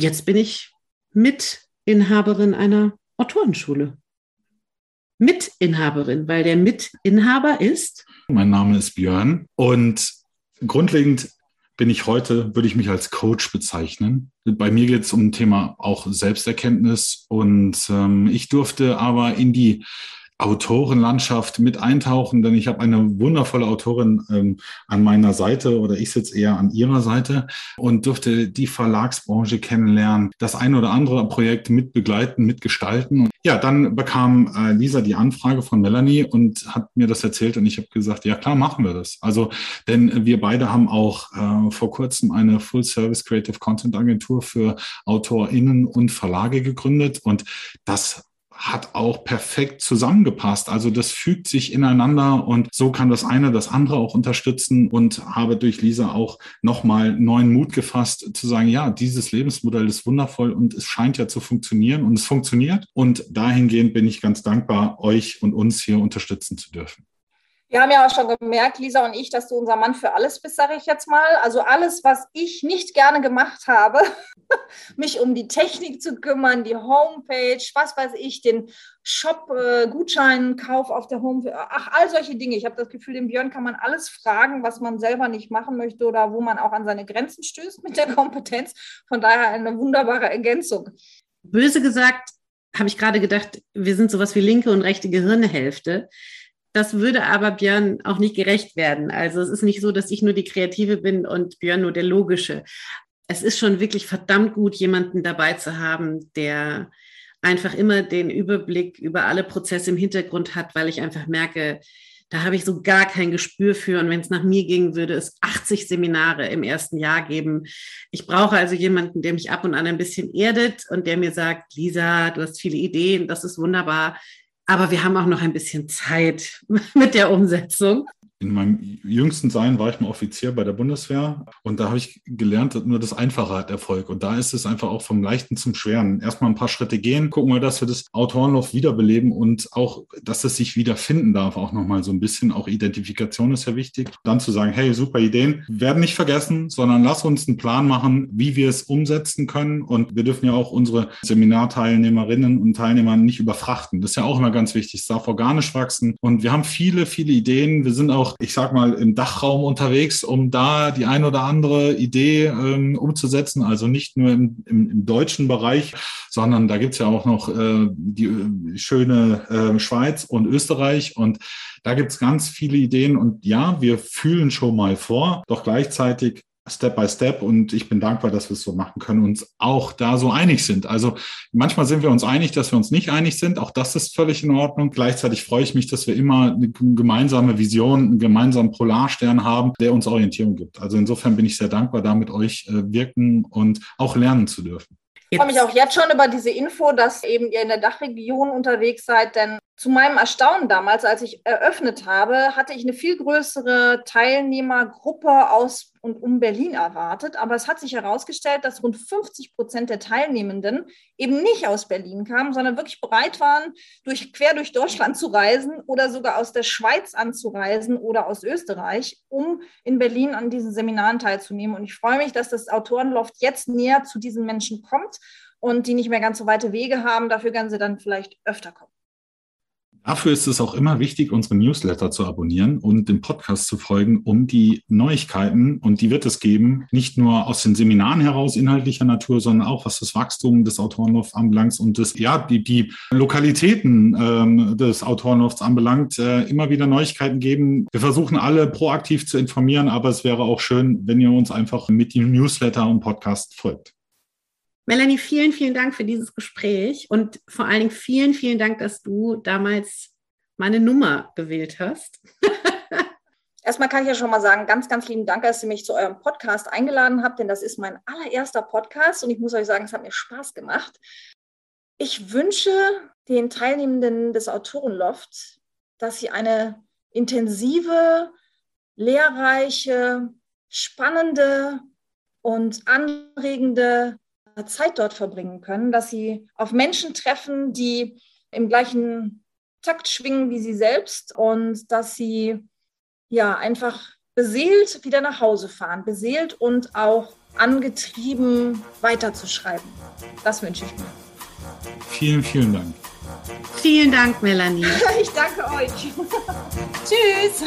jetzt 0.00 0.26
bin 0.26 0.36
ich 0.36 0.73
Mitinhaberin 1.14 2.54
einer 2.54 2.92
Autorenschule. 3.16 3.96
Mitinhaberin, 5.18 6.28
weil 6.28 6.44
der 6.44 6.56
Mitinhaber 6.56 7.60
ist 7.60 8.04
mein 8.28 8.50
Name 8.50 8.78
ist 8.78 8.94
Björn 8.94 9.46
und 9.54 10.12
grundlegend 10.66 11.30
bin 11.76 11.90
ich 11.90 12.06
heute, 12.06 12.54
würde 12.54 12.68
ich 12.68 12.76
mich 12.76 12.88
als 12.88 13.10
Coach 13.10 13.50
bezeichnen. 13.50 14.30
Bei 14.44 14.70
mir 14.70 14.86
geht 14.86 15.02
es 15.02 15.12
um 15.12 15.26
ein 15.26 15.32
Thema 15.32 15.74
auch 15.78 16.06
Selbsterkenntnis 16.08 17.26
und 17.28 17.76
ähm, 17.90 18.28
ich 18.28 18.48
durfte 18.48 18.98
aber 18.98 19.34
in 19.34 19.52
die 19.52 19.84
Autorenlandschaft 20.44 21.58
mit 21.58 21.78
eintauchen, 21.78 22.42
denn 22.42 22.54
ich 22.54 22.68
habe 22.68 22.80
eine 22.80 23.18
wundervolle 23.18 23.66
Autorin 23.66 24.22
ähm, 24.30 24.58
an 24.86 25.02
meiner 25.02 25.32
Seite 25.32 25.80
oder 25.80 25.96
ich 25.96 26.10
sitze 26.10 26.38
eher 26.38 26.58
an 26.58 26.70
ihrer 26.70 27.00
Seite 27.00 27.46
und 27.76 28.06
durfte 28.06 28.48
die 28.48 28.66
Verlagsbranche 28.66 29.58
kennenlernen, 29.58 30.30
das 30.38 30.54
ein 30.54 30.74
oder 30.74 30.90
andere 30.90 31.28
Projekt 31.28 31.70
mit 31.70 31.92
begleiten, 31.92 32.44
mitgestalten. 32.44 33.30
Ja, 33.44 33.58
dann 33.58 33.96
bekam 33.96 34.52
äh, 34.56 34.72
Lisa 34.72 35.00
die 35.00 35.14
Anfrage 35.14 35.62
von 35.62 35.80
Melanie 35.80 36.24
und 36.24 36.66
hat 36.74 36.88
mir 36.94 37.06
das 37.06 37.24
erzählt 37.24 37.56
und 37.56 37.66
ich 37.66 37.78
habe 37.78 37.88
gesagt, 37.88 38.24
ja 38.24 38.34
klar, 38.36 38.54
machen 38.54 38.84
wir 38.84 38.94
das. 38.94 39.18
Also, 39.20 39.50
denn 39.88 40.24
wir 40.26 40.40
beide 40.40 40.72
haben 40.72 40.88
auch 40.88 41.32
äh, 41.32 41.70
vor 41.70 41.90
kurzem 41.90 42.32
eine 42.32 42.60
Full-Service 42.60 43.24
Creative 43.24 43.58
Content 43.58 43.96
Agentur 43.96 44.42
für 44.42 44.76
AutorInnen 45.06 45.86
und 45.86 46.10
Verlage 46.10 46.62
gegründet 46.62 47.20
und 47.22 47.44
das 47.84 48.24
hat 48.54 48.94
auch 48.94 49.24
perfekt 49.24 49.80
zusammengepasst. 49.80 50.68
Also 50.68 50.90
das 50.90 51.10
fügt 51.10 51.48
sich 51.48 51.72
ineinander 51.72 52.46
und 52.46 52.68
so 52.72 52.92
kann 52.92 53.10
das 53.10 53.24
eine 53.24 53.52
das 53.52 53.68
andere 53.68 53.96
auch 53.96 54.14
unterstützen 54.14 54.88
und 54.90 55.24
habe 55.26 55.56
durch 55.56 55.82
Lisa 55.82 56.12
auch 56.12 56.38
nochmal 56.62 57.12
neuen 57.12 57.52
Mut 57.52 57.72
gefasst 57.72 58.30
zu 58.34 58.46
sagen, 58.46 58.68
ja, 58.68 58.90
dieses 58.90 59.32
Lebensmodell 59.32 59.86
ist 59.86 60.06
wundervoll 60.06 60.52
und 60.52 60.74
es 60.74 60.86
scheint 60.86 61.18
ja 61.18 61.28
zu 61.28 61.40
funktionieren 61.40 62.04
und 62.04 62.18
es 62.18 62.24
funktioniert. 62.24 62.86
Und 62.94 63.24
dahingehend 63.30 63.92
bin 63.92 64.06
ich 64.06 64.20
ganz 64.20 64.42
dankbar, 64.42 65.00
euch 65.00 65.42
und 65.42 65.52
uns 65.52 65.82
hier 65.82 65.98
unterstützen 65.98 66.56
zu 66.56 66.70
dürfen. 66.70 67.04
Wir 67.74 67.82
haben 67.82 67.90
ja 67.90 68.06
auch 68.06 68.14
schon 68.14 68.32
gemerkt, 68.38 68.78
Lisa 68.78 69.04
und 69.04 69.14
ich, 69.14 69.30
dass 69.30 69.48
du 69.48 69.56
unser 69.56 69.74
Mann 69.74 69.96
für 69.96 70.12
alles 70.12 70.40
bist, 70.40 70.54
sage 70.54 70.74
ich 70.76 70.86
jetzt 70.86 71.08
mal. 71.08 71.26
Also 71.42 71.60
alles, 71.60 72.04
was 72.04 72.28
ich 72.32 72.62
nicht 72.62 72.94
gerne 72.94 73.20
gemacht 73.20 73.66
habe, 73.66 73.98
mich 74.96 75.18
um 75.18 75.34
die 75.34 75.48
Technik 75.48 76.00
zu 76.00 76.14
kümmern, 76.14 76.62
die 76.62 76.76
Homepage, 76.76 77.58
was 77.74 77.96
weiß 77.96 78.12
ich, 78.16 78.42
den 78.42 78.70
Shop, 79.02 79.50
äh, 79.50 79.90
auf 79.90 81.08
der 81.08 81.20
Homepage, 81.20 81.52
ach, 81.52 81.90
all 81.90 82.08
solche 82.10 82.36
Dinge. 82.36 82.54
Ich 82.54 82.64
habe 82.64 82.76
das 82.76 82.90
Gefühl, 82.90 83.14
dem 83.14 83.26
Björn 83.26 83.50
kann 83.50 83.64
man 83.64 83.74
alles 83.74 84.08
fragen, 84.08 84.62
was 84.62 84.78
man 84.78 85.00
selber 85.00 85.26
nicht 85.26 85.50
machen 85.50 85.76
möchte 85.76 86.06
oder 86.06 86.32
wo 86.32 86.40
man 86.40 86.60
auch 86.60 86.70
an 86.70 86.84
seine 86.84 87.04
Grenzen 87.04 87.42
stößt 87.42 87.82
mit 87.82 87.96
der 87.96 88.06
Kompetenz. 88.14 88.72
Von 89.08 89.20
daher 89.20 89.48
eine 89.48 89.76
wunderbare 89.76 90.30
Ergänzung. 90.30 90.90
Böse 91.42 91.82
gesagt, 91.82 92.30
habe 92.76 92.88
ich 92.88 92.98
gerade 92.98 93.18
gedacht, 93.18 93.62
wir 93.72 93.96
sind 93.96 94.12
sowas 94.12 94.36
wie 94.36 94.40
linke 94.40 94.70
und 94.70 94.82
rechte 94.82 95.10
Gehirnhälfte. 95.10 96.08
Das 96.74 96.94
würde 96.94 97.22
aber 97.24 97.52
Björn 97.52 98.00
auch 98.02 98.18
nicht 98.18 98.34
gerecht 98.34 98.76
werden. 98.76 99.12
Also 99.12 99.40
es 99.40 99.48
ist 99.48 99.62
nicht 99.62 99.80
so, 99.80 99.92
dass 99.92 100.10
ich 100.10 100.22
nur 100.22 100.32
die 100.32 100.42
Kreative 100.42 100.96
bin 100.96 101.24
und 101.24 101.60
Björn 101.60 101.82
nur 101.82 101.92
der 101.92 102.02
Logische. 102.02 102.64
Es 103.28 103.42
ist 103.42 103.60
schon 103.60 103.78
wirklich 103.78 104.06
verdammt 104.06 104.54
gut, 104.54 104.74
jemanden 104.74 105.22
dabei 105.22 105.52
zu 105.52 105.78
haben, 105.78 106.32
der 106.34 106.90
einfach 107.42 107.74
immer 107.74 108.02
den 108.02 108.28
Überblick 108.28 108.98
über 108.98 109.26
alle 109.26 109.44
Prozesse 109.44 109.90
im 109.90 109.96
Hintergrund 109.96 110.56
hat, 110.56 110.74
weil 110.74 110.88
ich 110.88 111.00
einfach 111.00 111.28
merke, 111.28 111.78
da 112.28 112.42
habe 112.42 112.56
ich 112.56 112.64
so 112.64 112.82
gar 112.82 113.06
kein 113.06 113.30
Gespür 113.30 113.76
für. 113.76 114.00
Und 114.00 114.10
wenn 114.10 114.18
es 114.18 114.30
nach 114.30 114.42
mir 114.42 114.66
ging, 114.66 114.96
würde 114.96 115.14
es 115.14 115.36
80 115.42 115.86
Seminare 115.86 116.48
im 116.48 116.64
ersten 116.64 116.98
Jahr 116.98 117.24
geben. 117.28 117.66
Ich 118.10 118.26
brauche 118.26 118.56
also 118.56 118.74
jemanden, 118.74 119.22
der 119.22 119.34
mich 119.34 119.52
ab 119.52 119.62
und 119.62 119.74
an 119.74 119.86
ein 119.86 119.98
bisschen 119.98 120.34
erdet 120.34 120.82
und 120.88 121.06
der 121.06 121.18
mir 121.18 121.30
sagt, 121.30 121.76
Lisa, 121.76 122.30
du 122.30 122.42
hast 122.42 122.60
viele 122.60 122.76
Ideen, 122.76 123.28
das 123.28 123.44
ist 123.44 123.58
wunderbar. 123.58 124.18
Aber 124.66 124.90
wir 124.90 125.04
haben 125.04 125.16
auch 125.16 125.26
noch 125.26 125.42
ein 125.42 125.52
bisschen 125.52 125.88
Zeit 125.88 126.62
mit 126.94 127.14
der 127.14 127.30
Umsetzung. 127.30 128.06
In 128.44 128.52
meinem 128.52 128.98
jüngsten 129.02 129.48
Sein 129.48 129.78
war 129.78 129.88
ich 129.88 130.00
mal 130.00 130.08
Offizier 130.08 130.52
bei 130.52 130.64
der 130.64 130.74
Bundeswehr 130.74 131.46
und 131.62 131.80
da 131.80 131.86
habe 131.86 131.96
ich 131.96 132.20
gelernt, 132.26 132.86
nur 132.86 132.98
das 132.98 133.14
Einfache 133.14 133.54
hat 133.54 133.70
Erfolg. 133.70 134.10
Und 134.10 134.22
da 134.22 134.36
ist 134.36 134.52
es 134.52 134.66
einfach 134.66 134.88
auch 134.88 135.00
vom 135.00 135.22
Leichten 135.22 135.56
zum 135.56 135.74
Schweren. 135.74 136.20
Erstmal 136.20 136.50
ein 136.50 136.56
paar 136.56 136.68
Schritte 136.68 136.98
gehen, 136.98 137.30
gucken 137.30 137.54
wir, 137.54 137.60
dass 137.60 137.80
wir 137.80 137.88
das 137.88 138.04
Autorenlauf 138.12 138.74
wiederbeleben 138.74 139.32
und 139.32 139.68
auch, 139.72 140.04
dass 140.22 140.44
es 140.44 140.56
sich 140.56 140.76
wiederfinden 140.76 141.32
darf, 141.32 141.56
auch 141.56 141.72
nochmal 141.72 142.04
so 142.04 142.12
ein 142.12 142.20
bisschen. 142.20 142.52
Auch 142.52 142.68
Identifikation 142.68 143.52
ist 143.52 143.64
ja 143.64 143.76
wichtig. 143.76 144.10
Dann 144.24 144.40
zu 144.40 144.52
sagen, 144.52 144.72
hey, 144.72 144.92
super 144.92 145.20
Ideen, 145.20 145.64
werden 145.68 146.00
nicht 146.00 146.14
vergessen, 146.14 146.68
sondern 146.68 147.02
lass 147.02 147.24
uns 147.24 147.48
einen 147.48 147.56
Plan 147.56 147.88
machen, 147.88 148.28
wie 148.30 148.56
wir 148.56 148.68
es 148.68 148.82
umsetzen 148.82 149.46
können. 149.46 149.80
Und 149.80 150.14
wir 150.14 150.24
dürfen 150.24 150.46
ja 150.46 150.52
auch 150.52 150.70
unsere 150.70 151.08
Seminarteilnehmerinnen 151.22 152.58
und 152.58 152.74
Teilnehmer 152.74 153.16
nicht 153.16 153.40
überfrachten. 153.40 154.02
Das 154.02 154.10
ist 154.10 154.16
ja 154.16 154.24
auch 154.24 154.38
immer 154.38 154.50
ganz 154.50 154.74
wichtig. 154.74 155.00
Es 155.00 155.06
darf 155.06 155.28
organisch 155.28 155.74
wachsen. 155.74 156.16
Und 156.20 156.42
wir 156.42 156.52
haben 156.52 156.64
viele, 156.64 157.06
viele 157.06 157.32
Ideen. 157.32 157.84
Wir 157.84 157.92
sind 157.92 158.10
auch 158.10 158.33
ich 158.38 158.52
sag 158.52 158.72
mal, 158.72 158.94
im 158.94 159.14
Dachraum 159.14 159.64
unterwegs, 159.64 160.24
um 160.24 160.50
da 160.50 160.90
die 160.90 161.06
ein 161.06 161.24
oder 161.24 161.42
andere 161.42 161.94
Idee 161.94 162.46
ähm, 162.46 162.98
umzusetzen. 162.98 163.62
Also 163.62 163.86
nicht 163.86 164.16
nur 164.16 164.30
im, 164.30 164.64
im, 164.66 164.90
im 164.90 165.06
deutschen 165.06 165.48
Bereich, 165.48 165.94
sondern 166.30 166.68
da 166.68 166.78
gibt's 166.78 166.98
ja 166.98 167.06
auch 167.06 167.24
noch 167.24 167.48
äh, 167.48 167.88
die 167.90 168.26
äh, 168.26 168.78
schöne 168.78 169.48
äh, 169.48 169.78
Schweiz 169.78 170.24
und 170.24 170.46
Österreich. 170.46 171.16
Und 171.16 171.38
da 171.82 171.94
gibt's 171.94 172.18
ganz 172.18 172.48
viele 172.48 172.76
Ideen. 172.76 173.16
Und 173.16 173.44
ja, 173.44 173.80
wir 173.80 173.98
fühlen 173.98 174.50
schon 174.50 174.76
mal 174.76 174.96
vor, 174.96 175.42
doch 175.46 175.64
gleichzeitig 175.64 176.42
Step 176.66 176.96
by 176.96 177.06
Step 177.08 177.42
und 177.42 177.72
ich 177.74 177.88
bin 177.88 178.00
dankbar, 178.00 178.30
dass 178.30 178.48
wir 178.48 178.54
es 178.54 178.62
so 178.62 178.72
machen 178.72 178.98
können 179.00 179.20
und 179.20 179.30
uns 179.30 179.54
auch 179.58 179.92
da 179.92 180.16
so 180.16 180.30
einig 180.30 180.64
sind. 180.64 180.86
Also 180.86 181.16
manchmal 181.52 181.84
sind 181.84 182.02
wir 182.02 182.10
uns 182.10 182.24
einig, 182.24 182.52
dass 182.52 182.72
wir 182.72 182.78
uns 182.78 182.90
nicht 182.90 183.10
einig 183.10 183.38
sind. 183.38 183.58
Auch 183.58 183.70
das 183.70 183.94
ist 183.96 184.14
völlig 184.14 184.42
in 184.42 184.50
Ordnung. 184.50 184.90
Gleichzeitig 184.90 185.44
freue 185.44 185.62
ich 185.62 185.74
mich, 185.74 185.88
dass 185.88 186.06
wir 186.06 186.16
immer 186.16 186.52
eine 186.52 186.70
gemeinsame 186.70 187.58
Vision, 187.58 188.00
einen 188.00 188.18
gemeinsamen 188.18 188.72
Polarstern 188.72 189.44
haben, 189.44 189.72
der 189.78 189.92
uns 189.92 190.06
Orientierung 190.06 190.56
gibt. 190.56 190.80
Also 190.80 190.96
insofern 190.96 191.36
bin 191.36 191.44
ich 191.44 191.56
sehr 191.56 191.68
dankbar, 191.68 192.00
da 192.00 192.14
mit 192.14 192.30
euch 192.30 192.66
äh, 192.68 192.92
wirken 192.92 193.44
und 193.44 193.80
auch 193.98 194.16
lernen 194.16 194.46
zu 194.46 194.62
dürfen. 194.62 194.96
Ich 195.28 195.38
freue 195.38 195.48
mich 195.48 195.60
auch 195.60 195.74
jetzt 195.74 195.94
schon 195.94 196.10
über 196.12 196.28
diese 196.28 196.50
Info, 196.50 196.92
dass 196.92 197.24
eben 197.24 197.50
ihr 197.50 197.62
in 197.62 197.68
der 197.68 197.78
Dachregion 197.78 198.50
unterwegs 198.50 199.04
seid, 199.04 199.34
denn 199.36 199.58
zu 199.76 199.90
meinem 199.90 200.18
Erstaunen 200.18 200.68
damals, 200.68 201.04
als 201.04 201.22
ich 201.22 201.40
eröffnet 201.44 202.06
habe, 202.06 202.54
hatte 202.54 202.72
ich 202.74 202.84
eine 202.84 202.92
viel 202.92 203.16
größere 203.16 204.04
Teilnehmergruppe 204.06 205.50
aus 205.50 205.92
und 206.00 206.22
um 206.22 206.38
Berlin 206.38 206.74
erwartet. 206.74 207.34
Aber 207.36 207.56
es 207.56 207.66
hat 207.66 207.80
sich 207.80 207.94
herausgestellt, 207.94 208.64
dass 208.64 208.84
rund 208.84 208.96
50 208.96 209.56
Prozent 209.56 209.90
der 209.90 209.98
Teilnehmenden 209.98 210.86
eben 211.18 211.42
nicht 211.42 211.66
aus 211.66 211.88
Berlin 211.88 212.24
kamen, 212.24 212.52
sondern 212.52 212.76
wirklich 212.76 213.00
bereit 213.00 213.40
waren, 213.40 213.72
durch, 214.04 214.32
quer 214.32 214.54
durch 214.54 214.70
Deutschland 214.70 215.16
zu 215.16 215.26
reisen 215.26 215.80
oder 215.86 216.08
sogar 216.08 216.38
aus 216.38 216.52
der 216.52 216.62
Schweiz 216.62 217.14
anzureisen 217.14 217.96
oder 217.96 218.28
aus 218.28 218.44
Österreich, 218.44 219.22
um 219.28 219.60
in 219.82 219.98
Berlin 219.98 220.36
an 220.36 220.50
diesen 220.50 220.72
Seminaren 220.72 221.18
teilzunehmen. 221.18 221.74
Und 221.74 221.82
ich 221.82 221.96
freue 221.96 222.18
mich, 222.18 222.30
dass 222.30 222.48
das 222.48 222.68
Autorenloft 222.68 223.34
jetzt 223.38 223.66
näher 223.66 224.04
zu 224.04 224.20
diesen 224.20 224.46
Menschen 224.46 224.82
kommt 224.82 225.18
und 225.58 225.88
die 225.88 225.94
nicht 225.94 226.10
mehr 226.10 226.20
ganz 226.20 226.38
so 226.38 226.46
weite 226.46 226.70
Wege 226.70 227.02
haben. 227.02 227.28
Dafür 227.28 227.50
können 227.50 227.70
sie 227.70 227.78
dann 227.78 227.98
vielleicht 227.98 228.36
öfter 228.44 228.70
kommen. 228.70 228.93
Dafür 230.06 230.32
ist 230.32 230.46
es 230.46 230.60
auch 230.60 230.74
immer 230.74 230.98
wichtig, 230.98 231.32
unsere 231.32 231.54
Newsletter 231.54 232.10
zu 232.10 232.26
abonnieren 232.26 232.76
und 232.76 233.08
dem 233.08 233.22
Podcast 233.22 233.66
zu 233.66 233.78
folgen, 233.78 234.20
um 234.24 234.46
die 234.46 234.82
Neuigkeiten, 234.86 235.78
und 235.78 236.02
die 236.02 236.10
wird 236.10 236.26
es 236.26 236.40
geben, 236.40 236.86
nicht 236.92 237.16
nur 237.16 237.46
aus 237.46 237.62
den 237.62 237.74
Seminaren 237.74 238.20
heraus 238.20 238.54
inhaltlicher 238.54 239.06
Natur, 239.06 239.40
sondern 239.40 239.66
auch 239.66 239.86
was 239.86 240.00
das 240.00 240.14
Wachstum 240.14 240.62
des 240.62 240.78
Autorenlofts 240.78 241.34
anbelangt 241.34 241.80
und 241.80 241.98
das, 241.98 242.18
ja, 242.18 242.36
die, 242.36 242.62
die 242.62 242.92
Lokalitäten 243.12 244.14
ähm, 244.20 244.76
des 244.76 245.02
Autorenlofts 245.02 245.62
anbelangt, 245.62 246.18
äh, 246.18 246.42
immer 246.42 246.68
wieder 246.68 246.86
Neuigkeiten 246.86 247.40
geben. 247.40 247.86
Wir 247.90 248.00
versuchen 248.00 248.36
alle 248.36 248.66
proaktiv 248.66 249.26
zu 249.26 249.38
informieren, 249.38 249.88
aber 249.88 250.10
es 250.10 250.22
wäre 250.22 250.42
auch 250.42 250.60
schön, 250.60 251.00
wenn 251.06 251.18
ihr 251.18 251.30
uns 251.30 251.50
einfach 251.50 251.88
mit 251.88 252.14
dem 252.14 252.30
Newsletter 252.30 252.86
und 252.86 253.00
Podcast 253.00 253.58
folgt. 253.58 253.94
Melanie, 254.86 255.16
vielen, 255.16 255.52
vielen 255.52 255.72
Dank 255.72 255.94
für 255.94 256.04
dieses 256.04 256.34
Gespräch 256.34 257.06
und 257.08 257.40
vor 257.48 257.64
allen 257.64 257.80
Dingen 257.80 257.90
vielen, 257.90 258.34
vielen 258.34 258.58
Dank, 258.58 258.78
dass 258.78 259.00
du 259.02 259.36
damals 259.36 260.10
meine 260.58 260.78
Nummer 260.78 261.32
gewählt 261.36 261.80
hast. 261.80 262.20
Erstmal 263.62 263.88
kann 263.88 264.02
ich 264.02 264.08
ja 264.08 264.14
schon 264.14 264.30
mal 264.30 264.42
sagen, 264.42 264.66
ganz, 264.66 264.90
ganz 264.90 265.08
lieben 265.08 265.24
Dank, 265.24 265.42
dass 265.42 265.62
ihr 265.62 265.70
mich 265.70 265.86
zu 265.86 265.94
eurem 265.94 266.20
Podcast 266.20 266.70
eingeladen 266.70 267.22
habt, 267.22 267.38
denn 267.38 267.48
das 267.48 267.62
ist 267.62 267.78
mein 267.78 267.98
allererster 268.04 268.60
Podcast 268.60 269.24
und 269.24 269.30
ich 269.30 269.38
muss 269.38 269.54
euch 269.54 269.64
sagen, 269.64 269.86
es 269.86 269.94
hat 269.94 270.02
mir 270.02 270.12
Spaß 270.12 270.52
gemacht. 270.52 271.00
Ich 271.96 272.32
wünsche 272.32 272.70
den 273.28 273.48
Teilnehmenden 273.48 274.34
des 274.34 274.50
Autorenlofts, 274.50 275.62
dass 275.96 276.20
sie 276.20 276.28
eine 276.28 276.84
intensive, 277.10 278.32
lehrreiche, 278.96 280.28
spannende 280.68 281.80
und 282.42 282.86
anregende 282.86 284.18
Zeit 284.66 284.98
dort 284.98 285.14
verbringen 285.14 285.60
können, 285.60 285.92
dass 285.92 286.10
sie 286.10 286.46
auf 286.54 286.72
Menschen 286.72 287.14
treffen, 287.14 287.72
die 287.72 288.20
im 288.50 288.68
gleichen 288.68 289.44
Takt 289.82 290.08
schwingen 290.08 290.50
wie 290.50 290.60
sie 290.60 290.74
selbst 290.74 291.36
und 291.36 291.90
dass 291.90 292.14
sie 292.14 292.64
ja 293.28 293.56
einfach 293.56 294.14
beseelt 294.34 295.04
wieder 295.04 295.20
nach 295.20 295.40
Hause 295.40 295.68
fahren, 295.68 296.04
beseelt 296.04 296.54
und 296.54 296.94
auch 296.94 297.32
angetrieben 297.56 298.82
weiterzuschreiben. 299.00 299.86
Das 300.42 300.62
wünsche 300.62 300.84
ich 300.84 300.92
mir. 300.92 301.06
Vielen, 302.08 302.42
vielen 302.42 302.72
Dank. 302.72 302.94
Vielen 303.76 304.12
Dank, 304.12 304.42
Melanie. 304.42 304.86
Ich 305.20 305.30
danke 305.30 305.64
euch. 305.74 305.92
Tschüss. 307.04 307.64